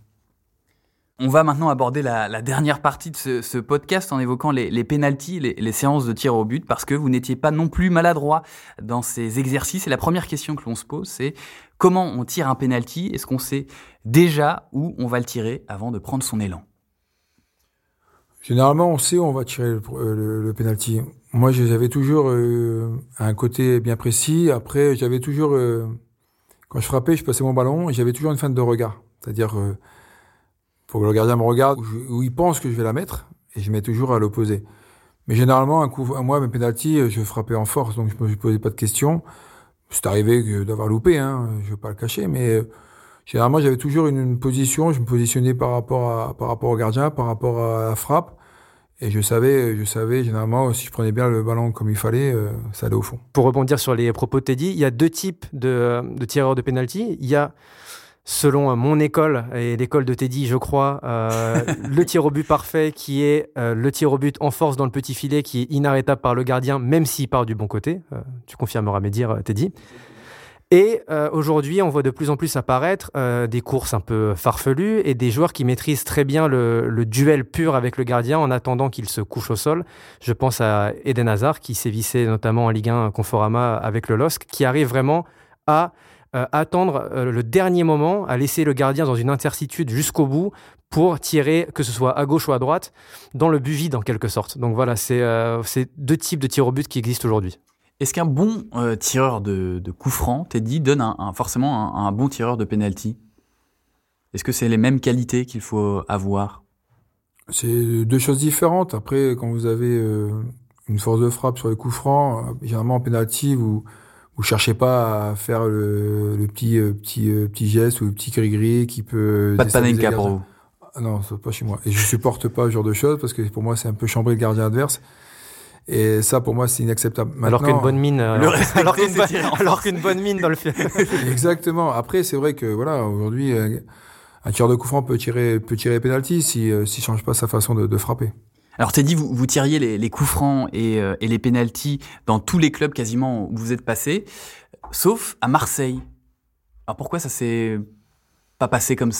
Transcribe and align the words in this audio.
On 1.23 1.27
va 1.27 1.43
maintenant 1.43 1.69
aborder 1.69 2.01
la, 2.01 2.41
dernière 2.41 2.81
partie 2.81 3.11
de 3.11 3.15
ce, 3.15 3.57
podcast 3.59 4.11
en 4.11 4.19
évoquant 4.19 4.49
les, 4.49 4.83
pénalties, 4.83 5.39
les, 5.39 5.71
séances 5.71 6.07
de 6.07 6.13
tir 6.13 6.33
au 6.33 6.45
but, 6.45 6.65
parce 6.65 6.83
que 6.83 6.95
vous 6.95 7.09
n'étiez 7.09 7.35
pas 7.35 7.51
non 7.51 7.67
plus 7.67 7.91
maladroit 7.91 8.41
dans 8.81 9.03
ces 9.03 9.37
exercices. 9.37 9.85
Et 9.85 9.91
la 9.91 9.97
première 9.97 10.25
question 10.25 10.55
que 10.55 10.63
l'on 10.65 10.73
se 10.73 10.83
pose, 10.83 11.07
c'est 11.07 11.35
comment 11.77 12.05
on 12.05 12.25
tire 12.25 12.49
un 12.49 12.55
penalty 12.55 13.11
Est-ce 13.13 13.27
qu'on 13.27 13.37
sait 13.37 13.67
déjà 14.03 14.67
où 14.71 14.95
on 14.97 15.05
va 15.05 15.19
le 15.19 15.25
tirer 15.25 15.63
avant 15.67 15.91
de 15.91 15.99
prendre 15.99 16.23
son 16.23 16.39
élan? 16.39 16.63
Généralement, 18.41 18.89
on 18.89 18.97
sait 18.97 19.19
où 19.19 19.23
on 19.23 19.31
va 19.31 19.45
tirer 19.45 19.69
le, 19.69 20.15
le, 20.15 20.41
le 20.41 20.53
penalty. 20.53 21.01
Moi, 21.33 21.51
j'avais 21.51 21.89
toujours 21.89 22.29
euh, 22.29 22.99
un 23.19 23.35
côté 23.35 23.79
bien 23.79 23.95
précis. 23.95 24.49
Après, 24.49 24.95
j'avais 24.95 25.19
toujours, 25.19 25.53
euh, 25.53 25.85
quand 26.67 26.79
je 26.79 26.87
frappais, 26.87 27.15
je 27.15 27.23
passais 27.23 27.43
mon 27.43 27.53
ballon 27.53 27.91
et 27.91 27.93
j'avais 27.93 28.11
toujours 28.11 28.31
une 28.31 28.39
fin 28.39 28.49
de 28.49 28.59
regard. 28.59 29.03
C'est-à-dire, 29.19 29.55
euh, 29.59 29.77
faut 30.91 30.99
que 30.99 31.05
le 31.05 31.13
gardien 31.13 31.37
me 31.37 31.43
regarde 31.43 31.79
où, 32.09 32.21
il 32.21 32.35
pense 32.35 32.59
que 32.59 32.69
je 32.69 32.75
vais 32.75 32.83
la 32.83 32.91
mettre 32.91 33.29
et 33.55 33.61
je 33.61 33.71
mets 33.71 33.81
toujours 33.81 34.13
à 34.13 34.19
l'opposé. 34.19 34.61
Mais 35.27 35.35
généralement, 35.35 35.83
un 35.83 35.87
coup, 35.87 36.15
à 36.15 36.21
moi, 36.21 36.41
mes 36.41 36.49
penalties, 36.49 37.09
je 37.09 37.21
frappais 37.21 37.55
en 37.55 37.63
force, 37.63 37.95
donc 37.95 38.09
je 38.09 38.21
me 38.21 38.35
posais 38.35 38.59
pas 38.59 38.69
de 38.69 38.75
questions. 38.75 39.21
C'est 39.89 40.05
arrivé 40.05 40.65
d'avoir 40.65 40.89
loupé, 40.89 41.17
hein, 41.17 41.49
je 41.63 41.69
vais 41.71 41.77
pas 41.77 41.87
le 41.87 41.95
cacher, 41.95 42.27
mais 42.27 42.49
euh, 42.49 42.69
généralement, 43.25 43.61
j'avais 43.61 43.77
toujours 43.77 44.07
une, 44.07 44.37
position, 44.37 44.91
je 44.91 44.99
me 44.99 45.05
positionnais 45.05 45.53
par 45.53 45.71
rapport 45.71 46.11
à, 46.11 46.33
par 46.33 46.49
rapport 46.49 46.69
au 46.69 46.75
gardien, 46.75 47.09
par 47.09 47.25
rapport 47.25 47.59
à 47.59 47.89
la 47.89 47.95
frappe. 47.95 48.37
Et 48.99 49.09
je 49.11 49.21
savais, 49.21 49.77
je 49.77 49.85
savais 49.85 50.25
généralement 50.25 50.73
si 50.73 50.85
je 50.85 50.91
prenais 50.91 51.13
bien 51.13 51.29
le 51.29 51.41
ballon 51.41 51.71
comme 51.71 51.89
il 51.89 51.95
fallait, 51.95 52.33
euh, 52.33 52.51
ça 52.73 52.87
allait 52.87 52.95
au 52.95 53.01
fond. 53.01 53.17
Pour 53.31 53.45
rebondir 53.45 53.79
sur 53.79 53.95
les 53.95 54.11
propos 54.11 54.41
de 54.41 54.45
Teddy, 54.45 54.71
il 54.71 54.77
y 54.77 54.85
a 54.85 54.91
deux 54.91 55.09
types 55.09 55.45
de, 55.53 56.01
de 56.17 56.25
tireurs 56.25 56.55
de 56.55 56.61
penalty. 56.61 57.17
Il 57.19 57.27
y 57.27 57.35
a 57.35 57.53
selon 58.23 58.71
euh, 58.71 58.75
mon 58.75 58.99
école 58.99 59.45
et 59.53 59.77
l'école 59.77 60.05
de 60.05 60.13
Teddy, 60.13 60.47
je 60.47 60.57
crois, 60.57 60.99
euh, 61.03 61.63
le 61.89 62.05
tir 62.05 62.25
au 62.25 62.31
but 62.31 62.45
parfait 62.47 62.91
qui 62.91 63.23
est 63.23 63.49
euh, 63.57 63.73
le 63.73 63.91
tir 63.91 64.11
au 64.11 64.17
but 64.17 64.35
en 64.39 64.51
force 64.51 64.77
dans 64.77 64.85
le 64.85 64.91
petit 64.91 65.13
filet 65.13 65.43
qui 65.43 65.63
est 65.63 65.71
inarrêtable 65.71 66.21
par 66.21 66.35
le 66.35 66.43
gardien, 66.43 66.79
même 66.79 67.05
s'il 67.05 67.27
part 67.27 67.45
du 67.45 67.55
bon 67.55 67.67
côté. 67.67 68.01
Euh, 68.13 68.21
tu 68.45 68.57
confirmeras 68.57 68.99
mes 68.99 69.09
dires, 69.09 69.39
Teddy. 69.43 69.73
Et 70.73 71.01
aujourd'hui, 71.33 71.81
on 71.81 71.89
voit 71.89 72.01
de 72.01 72.11
plus 72.11 72.29
en 72.29 72.37
plus 72.37 72.55
apparaître 72.55 73.11
des 73.47 73.59
courses 73.59 73.93
un 73.93 73.99
peu 73.99 74.35
farfelues 74.35 75.01
et 75.03 75.15
des 75.15 75.29
joueurs 75.29 75.51
qui 75.51 75.65
maîtrisent 75.65 76.05
très 76.05 76.23
bien 76.23 76.47
le, 76.47 76.87
le 76.87 77.05
duel 77.05 77.43
pur 77.43 77.75
avec 77.75 77.97
le 77.97 78.05
gardien 78.05 78.39
en 78.39 78.49
attendant 78.51 78.89
qu'il 78.89 79.09
se 79.09 79.19
couche 79.19 79.51
au 79.51 79.57
sol. 79.57 79.83
Je 80.21 80.31
pense 80.31 80.61
à 80.61 80.93
Eden 81.03 81.27
Hazard 81.27 81.59
qui 81.59 81.75
sévissait 81.75 82.25
notamment 82.25 82.67
en 82.67 82.69
Ligue 82.69 82.87
1 82.87 83.11
Conforama 83.11 83.75
avec 83.75 84.07
le 84.07 84.15
LOSC, 84.15 84.45
qui 84.45 84.63
arrive 84.63 84.87
vraiment 84.87 85.25
à 85.67 85.91
euh, 86.35 86.45
attendre 86.51 87.09
euh, 87.11 87.31
le 87.31 87.43
dernier 87.43 87.83
moment, 87.83 88.25
à 88.25 88.37
laisser 88.37 88.63
le 88.63 88.73
gardien 88.73 89.05
dans 89.05 89.15
une 89.15 89.29
intercitude 89.29 89.89
jusqu'au 89.89 90.27
bout 90.27 90.51
pour 90.89 91.19
tirer, 91.19 91.67
que 91.73 91.83
ce 91.83 91.91
soit 91.91 92.17
à 92.17 92.25
gauche 92.25 92.47
ou 92.47 92.53
à 92.53 92.59
droite, 92.59 92.93
dans 93.33 93.49
le 93.49 93.59
but 93.59 93.71
vide 93.71 93.95
en 93.95 94.01
quelque 94.01 94.27
sorte. 94.27 94.57
Donc 94.57 94.75
voilà, 94.75 94.95
c'est 94.95 95.21
euh, 95.21 95.61
deux 95.97 96.17
types 96.17 96.39
de 96.39 96.47
tirs 96.47 96.67
au 96.67 96.71
but 96.71 96.87
qui 96.87 96.99
existent 96.99 97.25
aujourd'hui. 97.27 97.57
Est-ce 98.01 98.13
qu'un 98.13 98.25
bon 98.25 98.63
euh, 98.75 98.95
tireur 98.95 99.41
de, 99.41 99.79
de 99.79 99.91
coup 99.91 100.09
franc, 100.09 100.47
dit, 100.53 100.79
donne 100.79 101.01
un, 101.01 101.15
un, 101.17 101.33
forcément 101.33 101.95
un, 101.95 102.07
un, 102.07 102.11
bon 102.11 102.29
tireur 102.29 102.57
de 102.57 102.65
penalty? 102.65 103.17
Est-ce 104.33 104.43
que 104.43 104.51
c'est 104.51 104.67
les 104.69 104.77
mêmes 104.77 104.99
qualités 104.99 105.45
qu'il 105.45 105.61
faut 105.61 106.03
avoir? 106.07 106.63
C'est 107.49 108.05
deux 108.05 108.19
choses 108.19 108.39
différentes. 108.39 108.93
Après, 108.93 109.35
quand 109.37 109.51
vous 109.51 109.65
avez 109.65 109.97
euh, 109.97 110.31
une 110.87 110.99
force 110.99 111.19
de 111.19 111.29
frappe 111.29 111.57
sur 111.57 111.69
les 111.69 111.75
coups 111.75 111.93
francs, 111.93 112.57
généralement 112.61 112.95
en 112.95 113.01
penalty, 113.01 113.55
vous 113.55 113.83
vous 114.37 114.43
cherchez 114.43 114.73
pas 114.73 115.29
à 115.29 115.35
faire 115.35 115.65
le, 115.65 116.35
le 116.35 116.47
petit 116.47 116.77
euh, 116.77 116.93
petit 116.93 117.29
euh, 117.29 117.47
petit 117.47 117.69
geste 117.69 118.01
ou 118.01 118.05
le 118.05 118.11
petit 118.11 118.31
gris-gris 118.31 118.87
qui 118.87 119.03
peut 119.03 119.55
pas 119.57 119.65
de 119.65 119.71
panenka 119.71 120.11
pour 120.11 120.29
vous 120.29 120.41
ah 120.93 120.99
non 120.99 121.21
pas 121.21 121.51
chez 121.51 121.63
moi. 121.63 121.79
Et 121.85 121.91
je 121.91 122.05
supporte 122.05 122.49
pas 122.49 122.65
ce 122.65 122.71
genre 122.71 122.83
de 122.83 122.91
choses 122.91 123.17
parce 123.19 123.31
que 123.31 123.41
pour 123.43 123.63
moi 123.63 123.77
c'est 123.77 123.87
un 123.87 123.93
peu 123.93 124.07
chambrer 124.07 124.33
le 124.33 124.39
gardien 124.39 124.65
adverse. 124.65 125.01
Et 125.87 126.21
ça 126.21 126.41
pour 126.41 126.53
moi 126.53 126.67
c'est 126.67 126.83
inacceptable. 126.83 127.31
Maintenant, 127.31 127.47
alors 127.47 127.63
qu'une 127.63 127.79
bonne 127.79 127.97
mine 127.97 128.19
euh, 128.19 128.33
alors, 128.75 128.95
alors 129.57 129.81
qu'une 129.81 129.99
bonne 129.99 130.19
mine 130.19 130.39
dans 130.39 130.49
le 130.49 130.55
film 130.55 130.75
exactement. 131.31 131.91
Après 131.91 132.23
c'est 132.23 132.35
vrai 132.35 132.55
que 132.55 132.65
voilà 132.65 133.03
aujourd'hui 133.05 133.53
un 134.43 134.51
tireur 134.51 134.69
de 134.69 134.75
coup 134.75 134.87
franc 134.87 135.01
peut 135.01 135.17
tirer 135.17 135.59
peut 135.61 135.77
tirer 135.77 135.99
penalty 136.01 136.41
si 136.41 136.71
s'il 136.85 137.03
change 137.03 137.23
pas 137.23 137.33
sa 137.33 137.47
façon 137.47 137.73
de, 137.73 137.87
de 137.87 137.97
frapper 137.97 138.33
alors 138.77 138.91
Teddy, 138.91 139.15
vous, 139.15 139.33
vous 139.33 139.45
tiriez 139.45 139.79
les, 139.79 139.97
les 139.97 140.09
coups 140.09 140.29
francs 140.29 140.69
et, 140.73 140.99
euh, 140.99 141.15
et 141.21 141.27
les 141.27 141.39
pénalties 141.39 141.99
dans 142.25 142.39
tous 142.39 142.57
les 142.57 142.71
clubs 142.71 142.93
quasiment 142.93 143.49
où 143.51 143.57
vous 143.57 143.73
êtes 143.73 143.83
passé, 143.83 144.25
sauf 144.91 145.37
à 145.41 145.47
Marseille. 145.47 146.01
Alors 146.87 146.97
pourquoi 146.97 147.19
ça 147.19 147.29
s'est 147.29 147.79
pas 148.57 148.67
passé 148.67 148.95
comme 148.95 149.11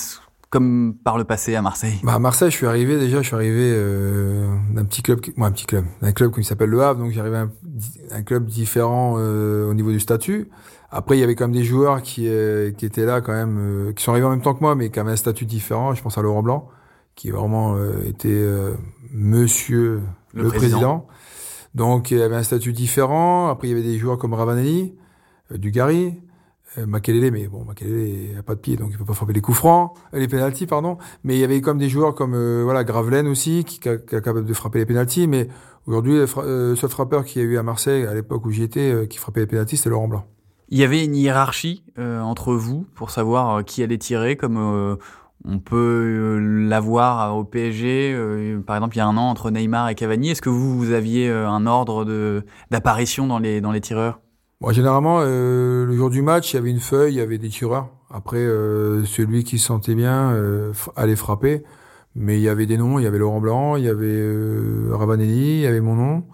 comme 0.50 0.94
par 1.02 1.16
le 1.16 1.24
passé 1.24 1.54
à 1.54 1.62
Marseille? 1.62 1.98
Bah 2.02 2.12
À 2.12 2.18
Marseille, 2.18 2.50
je 2.50 2.56
suis 2.56 2.66
arrivé 2.66 2.98
déjà, 2.98 3.22
je 3.22 3.26
suis 3.26 3.34
arrivé 3.34 3.72
euh, 3.72 4.54
d'un 4.74 4.84
petit 4.84 5.00
club, 5.00 5.20
moi 5.36 5.48
un 5.48 5.50
petit 5.50 5.64
club, 5.64 5.86
d'un 6.02 6.12
club 6.12 6.34
qui 6.34 6.44
s'appelle 6.44 6.68
Le 6.68 6.82
Havre, 6.82 7.00
donc 7.00 7.10
j'arrivais 7.12 7.38
à 7.38 7.40
un, 7.40 7.50
un, 8.10 8.22
club 8.22 8.44
différent 8.44 9.14
euh, 9.16 9.70
au 9.70 9.72
niveau 9.72 9.90
du 9.90 9.98
statut. 9.98 10.50
Après, 10.94 11.16
il 11.16 11.20
y 11.20 11.24
avait 11.24 11.34
quand 11.34 11.44
même 11.44 11.56
des 11.56 11.64
joueurs 11.64 12.02
qui, 12.02 12.28
euh, 12.28 12.70
qui 12.70 12.84
étaient 12.84 13.06
là 13.06 13.22
quand 13.22 13.32
même, 13.32 13.56
euh, 13.58 13.92
qui 13.94 14.04
sont 14.04 14.10
arrivés 14.10 14.26
en 14.26 14.30
même 14.30 14.42
temps 14.42 14.52
que 14.52 14.60
moi, 14.60 14.74
mais 14.74 14.90
qui 14.90 15.00
avaient 15.00 15.12
un 15.12 15.16
statut 15.16 15.46
différent. 15.46 15.94
Je 15.94 16.02
pense 16.02 16.18
à 16.18 16.22
Laurent 16.22 16.42
Blanc, 16.42 16.68
qui 17.14 17.30
vraiment 17.30 17.76
euh, 17.76 18.02
était 18.04 18.46
Monsieur 19.12 20.00
le, 20.32 20.48
président. 20.48 21.06
Donc 21.74 22.10
il 22.10 22.18
y 22.18 22.22
avait 22.22 22.36
un 22.36 22.42
statut 22.42 22.72
différent. 22.72 23.48
Après 23.48 23.68
il 23.68 23.70
y 23.70 23.74
avait 23.74 23.82
des 23.82 23.98
joueurs 23.98 24.18
comme 24.18 24.34
Ravanelli, 24.34 24.94
euh, 25.52 25.58
Dugarry, 25.58 26.18
euh, 26.78 26.86
Makelele, 26.86 27.30
mais 27.30 27.46
bon 27.48 27.64
Makelele 27.64 28.36
a 28.38 28.42
pas 28.42 28.54
de 28.54 28.60
pied 28.60 28.76
donc 28.76 28.90
il 28.92 28.98
peut 28.98 29.04
pas 29.04 29.14
frapper 29.14 29.32
les 29.32 29.40
coups 29.40 29.58
francs, 29.58 29.94
euh, 30.14 30.18
les 30.18 30.28
pénalties 30.28 30.66
pardon. 30.66 30.98
Mais 31.24 31.36
il 31.36 31.40
y 31.40 31.44
avait 31.44 31.60
comme 31.60 31.78
des 31.78 31.88
joueurs 31.88 32.14
comme 32.14 32.34
euh, 32.34 32.62
voilà 32.64 32.84
Gravelaine 32.84 33.26
aussi 33.26 33.64
qui, 33.64 33.80
qui, 33.80 33.88
est 33.88 34.06
capable 34.06 34.44
de 34.44 34.54
frapper 34.54 34.78
les 34.78 34.86
pénalties. 34.86 35.26
Mais 35.26 35.48
aujourd'hui 35.86 36.14
le 36.14 36.26
euh, 36.38 36.76
seul 36.76 36.90
frappeur 36.90 37.24
qu'il 37.24 37.42
y 37.42 37.44
a 37.44 37.48
eu 37.48 37.58
à 37.58 37.62
Marseille 37.62 38.06
à 38.06 38.14
l'époque 38.14 38.44
où 38.44 38.50
j'y 38.50 38.62
étais 38.62 39.06
qui 39.08 39.18
frappait 39.18 39.40
les 39.40 39.46
pénalties 39.46 39.76
c'était 39.76 39.90
Laurent 39.90 40.08
Blanc. 40.08 40.26
Il 40.68 40.78
y 40.78 40.84
avait 40.84 41.04
une 41.04 41.14
hiérarchie 41.14 41.84
entre 41.98 42.54
vous 42.54 42.86
pour 42.94 43.10
savoir 43.10 43.62
qui 43.62 43.82
allait 43.82 43.98
tirer 43.98 44.36
comme 44.36 44.96
on 45.44 45.58
peut 45.58 45.76
euh, 45.76 46.68
l'avoir 46.68 47.36
au 47.36 47.44
PSG, 47.44 48.12
euh, 48.14 48.60
par 48.60 48.76
exemple, 48.76 48.96
il 48.96 48.98
y 48.98 49.02
a 49.02 49.06
un 49.06 49.16
an 49.16 49.30
entre 49.30 49.50
Neymar 49.50 49.88
et 49.88 49.94
Cavani. 49.94 50.30
Est-ce 50.30 50.42
que 50.42 50.50
vous, 50.50 50.76
vous 50.76 50.92
aviez 50.92 51.28
euh, 51.28 51.48
un 51.48 51.66
ordre 51.66 52.04
de 52.04 52.44
d'apparition 52.70 53.26
dans 53.26 53.38
les 53.38 53.60
dans 53.60 53.72
les 53.72 53.80
tireurs? 53.80 54.20
Bon, 54.60 54.70
généralement, 54.70 55.18
euh, 55.20 55.84
le 55.86 55.96
jour 55.96 56.10
du 56.10 56.22
match, 56.22 56.52
il 56.52 56.56
y 56.56 56.58
avait 56.58 56.70
une 56.70 56.80
feuille, 56.80 57.14
il 57.14 57.18
y 57.18 57.20
avait 57.20 57.38
des 57.38 57.48
tireurs. 57.48 57.88
Après, 58.10 58.38
euh, 58.38 59.04
celui 59.04 59.42
qui 59.42 59.58
se 59.58 59.66
sentait 59.66 59.94
bien 59.94 60.36
allait 60.96 61.16
frapper. 61.16 61.64
Mais 62.14 62.36
il 62.38 62.42
y 62.42 62.48
avait 62.48 62.66
des 62.66 62.76
noms, 62.76 62.98
il 62.98 63.04
y 63.04 63.06
avait 63.06 63.18
Laurent 63.18 63.40
Blanc, 63.40 63.76
il 63.76 63.84
y 63.84 63.88
avait 63.88 64.06
euh, 64.06 64.90
Ravanelli, 64.92 65.56
il 65.56 65.60
y 65.60 65.66
avait 65.66 65.80
mon 65.80 65.94
nom. 65.94 66.24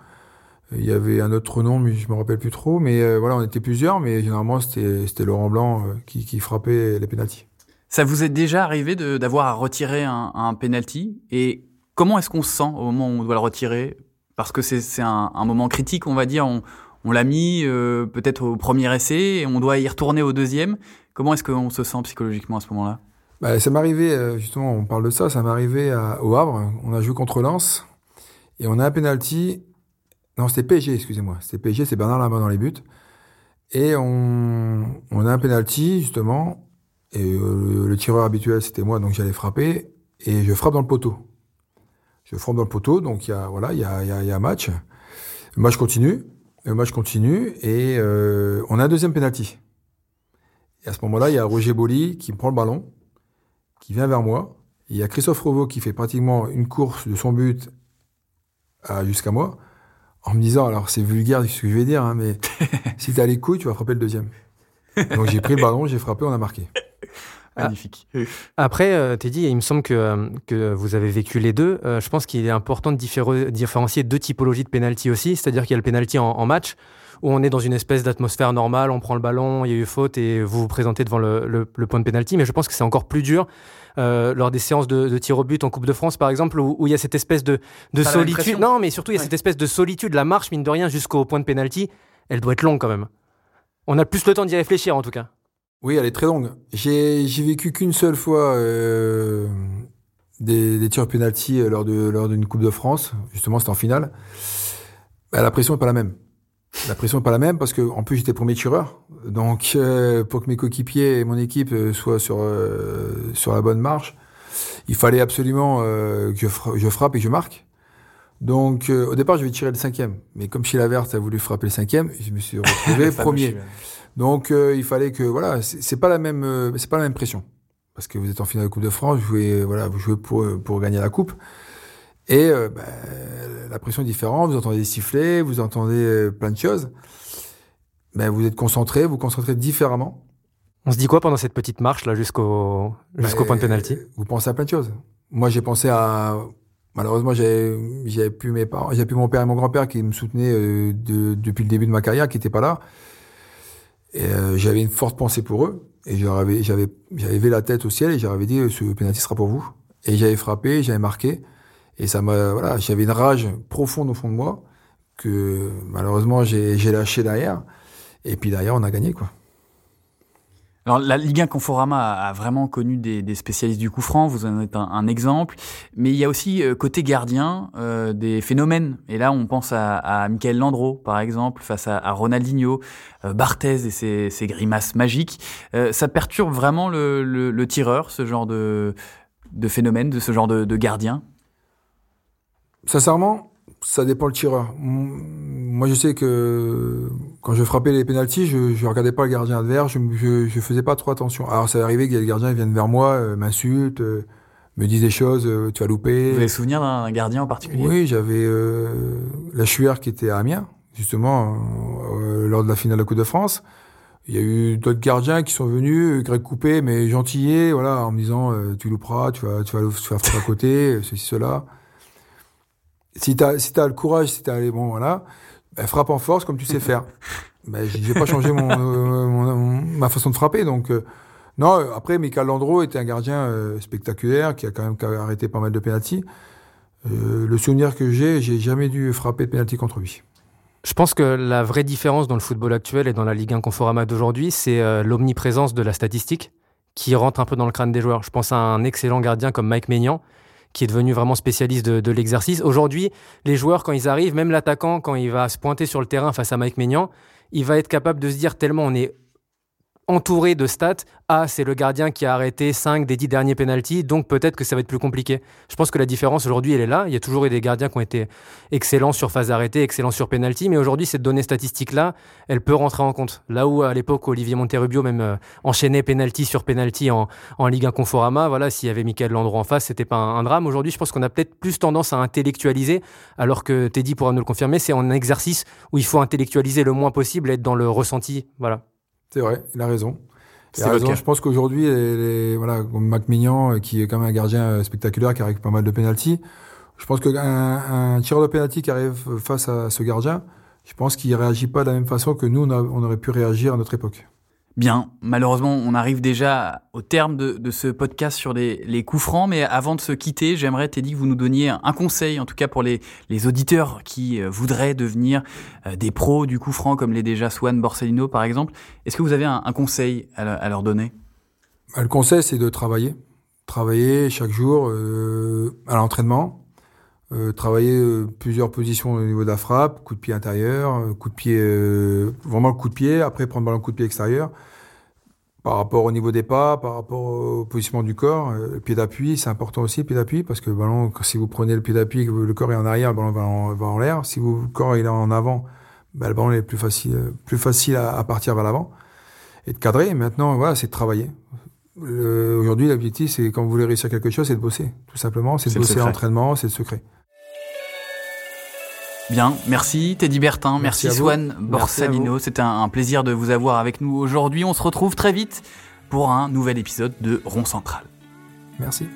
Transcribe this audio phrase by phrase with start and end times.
[0.73, 2.79] Il y avait un autre nom, mais je me rappelle plus trop.
[2.79, 6.99] Mais euh, voilà, on était plusieurs, mais généralement c'était Laurent Blanc euh, qui, qui, frappait
[6.99, 7.47] les pénalties.
[7.88, 12.42] Ça vous est déjà arrivé d'avoir à retirer un, un penalty Et comment est-ce qu'on
[12.42, 13.96] se sent au moment où on doit le retirer?
[14.37, 16.46] Parce que c'est un, un, moment critique, on va dire.
[16.46, 16.62] On,
[17.05, 20.77] on l'a mis euh, peut-être au premier essai et on doit y retourner au deuxième.
[21.14, 23.01] Comment est-ce qu'on se sent psychologiquement à ce moment-là?
[23.40, 26.72] Bah, Ça m'est arrivé, justement, on parle de ça, ça m'est arrivé au Havre.
[26.85, 27.85] On a joué contre Lens
[28.61, 29.62] et on a un penalty
[30.38, 31.38] non, c'était PSG, excusez-moi.
[31.40, 32.74] C'était PSG, c'est Bernard Lama dans les buts.
[33.72, 36.68] Et on, on a un penalty, justement.
[37.12, 39.90] Et euh, le tireur habituel, c'était moi, donc j'allais frapper.
[40.21, 41.16] Et je frappe dans le poteau.
[42.25, 44.23] Je frappe dans le poteau, donc il y a, voilà, il y a, y, a,
[44.23, 44.71] y a un match.
[45.57, 46.25] Le match continue.
[46.64, 47.55] Le match continue.
[47.62, 49.59] Et euh, on a un deuxième penalty.
[50.85, 52.92] Et à ce moment-là, il y a Roger Boli qui prend le ballon,
[53.81, 54.57] qui vient vers moi.
[54.88, 57.71] Il y a Christophe Rovo qui fait pratiquement une course de son but
[59.05, 59.59] jusqu'à moi
[60.23, 62.38] en me disant, alors c'est vulgaire ce que je vais dire, hein, mais
[62.99, 64.29] si t'as les couilles, tu vas frapper le deuxième.
[65.14, 66.68] Donc j'ai pris le ballon, j'ai frappé, on a marqué.
[67.59, 68.09] Magnifique.
[68.57, 71.81] Après, euh, Teddy, il me semble que, euh, que vous avez vécu les deux.
[71.85, 72.97] Euh, je pense qu'il est important de
[73.51, 75.37] différencier deux typologies de penalty aussi.
[75.37, 76.75] C'est-à-dire qu'il y a le penalty en, match,
[77.23, 79.77] où on est dans une espèce d'atmosphère normale, on prend le ballon, il y a
[79.77, 82.37] eu faute et vous vous présentez devant le, le point de penalty.
[82.37, 83.47] Mais je pense que c'est encore plus dur
[83.99, 86.61] euh, lors des séances de, de, tir au but en Coupe de France, par exemple,
[86.61, 87.59] où, il y a cette espèce de,
[87.94, 88.61] de solitude.
[88.61, 90.14] Non, mais surtout, il y a cette espèce de solitude.
[90.14, 91.90] La marche, mine de rien, jusqu'au point de pénalty,
[92.29, 93.07] elle doit être longue quand même.
[93.88, 95.31] On a plus le temps d'y réfléchir, en tout cas.
[95.83, 96.51] Oui, elle est très longue.
[96.73, 99.47] J'ai vécu qu'une seule fois euh,
[100.41, 103.12] des, des, tirs penalty euh, lors d'une Coupe de France.
[103.33, 104.12] Justement, c'était en finale.
[105.33, 106.14] Bah, la pression n'est pas la même.
[106.88, 109.01] La pression n'est pas la même parce que en plus j'étais premier tireur.
[109.25, 113.81] Donc euh, pour que mes coéquipiers et mon équipe soient sur euh, sur la bonne
[113.81, 114.17] marche,
[114.87, 117.67] il fallait absolument que je, je, frappe et que je marque.
[118.43, 121.38] Donc au départ je vais tirer le cinquième, mais comme chez la Verte a voulu
[121.38, 123.57] frapper le cinquième, je me suis retrouvé premier.
[124.19, 127.43] Donc il fallait que voilà, c'est pas la même c'est pas la même pression
[127.95, 130.17] parce que vous êtes en finale de Coupe de France, vous jouez voilà, vous jouez
[130.17, 131.33] pour pour gagner la coupe.
[132.29, 132.83] Et euh, bah,
[133.71, 136.91] la pression est différente, vous entendez des sifflets, vous entendez euh, plein de choses.
[138.15, 140.25] Ben, vous êtes concentré, vous concentrez différemment.
[140.85, 144.25] On se dit quoi pendant cette petite marche là jusqu'au jusqu'au point de pénalty Vous
[144.25, 144.93] pensez à plein de choses.
[145.31, 146.37] Moi, j'ai pensé à
[146.95, 150.13] malheureusement j'avais j'avais plus mes parents, j'avais plus mon père et mon grand-père qui me
[150.13, 152.81] soutenaient euh, de, depuis le début de ma carrière, qui n'étaient pas là.
[154.14, 157.90] Et j'avais une forte pensée pour eux et j'avais j'avais j'avais levé la tête au
[157.90, 159.68] ciel et j'avais dit ce pénalty sera pour vous.
[160.05, 161.42] Et j'avais frappé, j'avais marqué.
[161.99, 164.62] Et ça m'a, voilà, j'avais une rage profonde au fond de moi
[165.16, 167.62] que malheureusement j'ai lâché derrière.
[168.25, 169.31] Et puis derrière, on a gagné, quoi.
[170.87, 174.61] Alors, la Ligue 1 Conforama a vraiment connu des, spécialistes du coup franc, vous en
[174.61, 175.57] êtes un, exemple,
[175.97, 178.97] mais il y a aussi euh, côté gardien euh, des phénomènes.
[179.09, 182.81] Et là, on pense à, Michael Landreau, par exemple, face à, Ronaldinho,
[183.25, 185.38] euh, Barthez et ses, grimaces magiques.
[185.91, 188.95] Ça perturbe vraiment le, tireur, ce genre de,
[189.53, 191.23] de phénomène, de ce genre de, de gardien?
[192.87, 193.48] Sincèrement,
[193.90, 194.74] ça dépend le tireur.
[194.79, 197.09] Moi, je sais que
[197.40, 200.61] quand je frappais les pénalties, je, ne regardais pas le gardien adverse, je, je, je,
[200.61, 201.48] faisais pas trop attention.
[201.48, 204.27] Alors, ça arrivait que les gardiens viennent vers moi, euh, m'insultent, euh,
[204.77, 206.33] me disent des choses, euh, tu as loupé.
[206.33, 207.88] Vous avez souvenir d'un gardien en particulier?
[207.88, 208.46] Oui, j'avais
[209.55, 211.57] la Chuer qui était à Amiens, justement,
[212.46, 213.62] lors de la finale de la Coupe de France.
[214.27, 218.12] Il y a eu d'autres gardiens qui sont venus, Greg Coupé, mais gentillés, voilà, en
[218.12, 221.64] me disant, tu louperas, tu vas, tu vas, tu vas frapper à côté, ceci, cela
[223.19, 225.25] si si as le courage, si t'as les bon voilà,
[225.77, 227.05] ben, frappe en force comme tu sais faire.
[227.67, 231.05] ben, j'ai pas changé mon, mon, ma façon de frapper donc euh,
[231.59, 231.93] non.
[231.95, 235.73] Après, Michael Landreau était un gardien euh, spectaculaire qui a quand même arrêté pas mal
[235.73, 236.25] de pénalty.
[237.07, 240.23] Euh, le souvenir que j'ai, j'ai jamais dû frapper de pénalty contre lui.
[240.85, 243.61] Je pense que la vraie différence dans le football actuel et dans la Ligue 1
[243.61, 246.53] Conforama d'aujourd'hui, c'est l'omniprésence de la statistique
[246.95, 248.23] qui rentre un peu dans le crâne des joueurs.
[248.23, 250.23] Je pense à un excellent gardien comme Mike Maignan,
[250.73, 252.61] qui est devenu vraiment spécialiste de, l'exercice.
[252.61, 253.11] Aujourd'hui,
[253.45, 256.33] les joueurs, quand ils arrivent, même l'attaquant, quand il va se pointer sur le terrain
[256.33, 257.11] face à Mike Maignan,
[257.53, 259.15] il va être capable de se dire tellement on est
[260.09, 261.05] entouré de stats.
[261.29, 264.64] Ah, c'est le gardien qui a arrêté 5 des 10 derniers penalties, donc peut-être que
[264.64, 265.42] ça va être plus compliqué.
[265.71, 267.05] Je pense que la différence aujourd'hui, elle est là.
[267.07, 268.29] Il y a toujours eu des gardiens qui ont été
[268.73, 272.14] excellents sur phase arrêtée, excellents sur penalty, mais aujourd'hui, cette donnée statistique-là,
[272.49, 273.42] elle peut rentrer en compte.
[273.51, 277.85] Là où, à l'époque, Olivier Monterrubio même euh, enchaînait penalty sur penalty en, en Ligue
[277.85, 280.66] 1 Conforama, voilà, s'il y avait Michael Landreau en face, c'était pas un, drame.
[280.66, 283.03] Aujourd'hui, je pense qu'on a peut-être plus tendance à intellectualiser,
[283.37, 286.92] alors que Teddy pourra nous le confirmer, c'est un exercice où il faut intellectualiser le
[286.92, 288.87] moins possible, être dans le ressenti, voilà.
[289.31, 290.19] C'est vrai, il a raison.
[290.77, 291.87] Je pense qu'aujourd'hui,
[292.57, 295.91] voilà, Mac Mignon, qui est quand même un gardien spectaculaire, qui arrive pas mal de
[295.91, 296.41] pénalty,
[296.97, 300.43] je pense qu'un un tireur de pénalty qui arrive face à ce gardien,
[300.85, 303.75] je pense qu'il réagit pas de la même façon que nous, on aurait pu réagir
[303.75, 304.27] à notre époque.
[304.79, 309.64] Bien, malheureusement, on arrive déjà au terme de, ce podcast sur les, coups francs, mais
[309.64, 312.69] avant de se quitter, j'aimerais, Teddy, que vous nous donniez un conseil, en tout cas
[312.69, 313.01] pour les,
[313.45, 315.43] auditeurs qui euh, voudraient devenir
[315.85, 318.73] euh, des pros du coup franc, comme les déjà Swan, Borsellino, par exemple.
[319.05, 321.12] Est-ce que vous avez un, conseil à, leur donner?
[321.97, 323.17] Bah, Le conseil, c'est de travailler.
[323.67, 326.68] Travailler chaque jour euh, à l'entraînement,
[327.57, 331.59] travailler plusieurs positions au niveau de la frappe, coup de pied intérieur, coup de pied,
[332.45, 334.51] vraiment le coup de pied, après prendre le ballon coup de pied extérieur
[335.69, 338.95] par rapport au niveau des pas, par rapport au positionnement du corps, euh, le pied
[338.95, 341.83] d'appui, c'est important aussi le pied d'appui parce que le ballon, si vous prenez le
[341.83, 344.25] pied d'appui, que le corps est en arrière, le ballon va en, l'air.
[344.25, 345.64] Si vous, le corps est en avant,
[346.14, 348.93] bah, le ballon est plus facile, plus facile à, partir vers l'avant
[349.67, 350.14] et de cadrer.
[350.14, 351.31] Maintenant, voilà, c'est de travailler.
[352.01, 355.59] Aujourd'hui, l'objectif, c'est quand vous voulez réussir quelque chose, c'est de bosser, tout simplement.
[355.59, 357.03] C'est de bosser l'entraînement, c'est le secret.
[359.31, 362.38] Bien, merci Teddy Bertin, merci, Swan Borsalino.
[362.38, 364.64] C'était un, plaisir de vous avoir avec nous aujourd'hui.
[364.64, 365.62] On se retrouve très vite
[366.09, 368.05] pour un nouvel épisode de Rond Central.
[368.79, 369.07] Merci.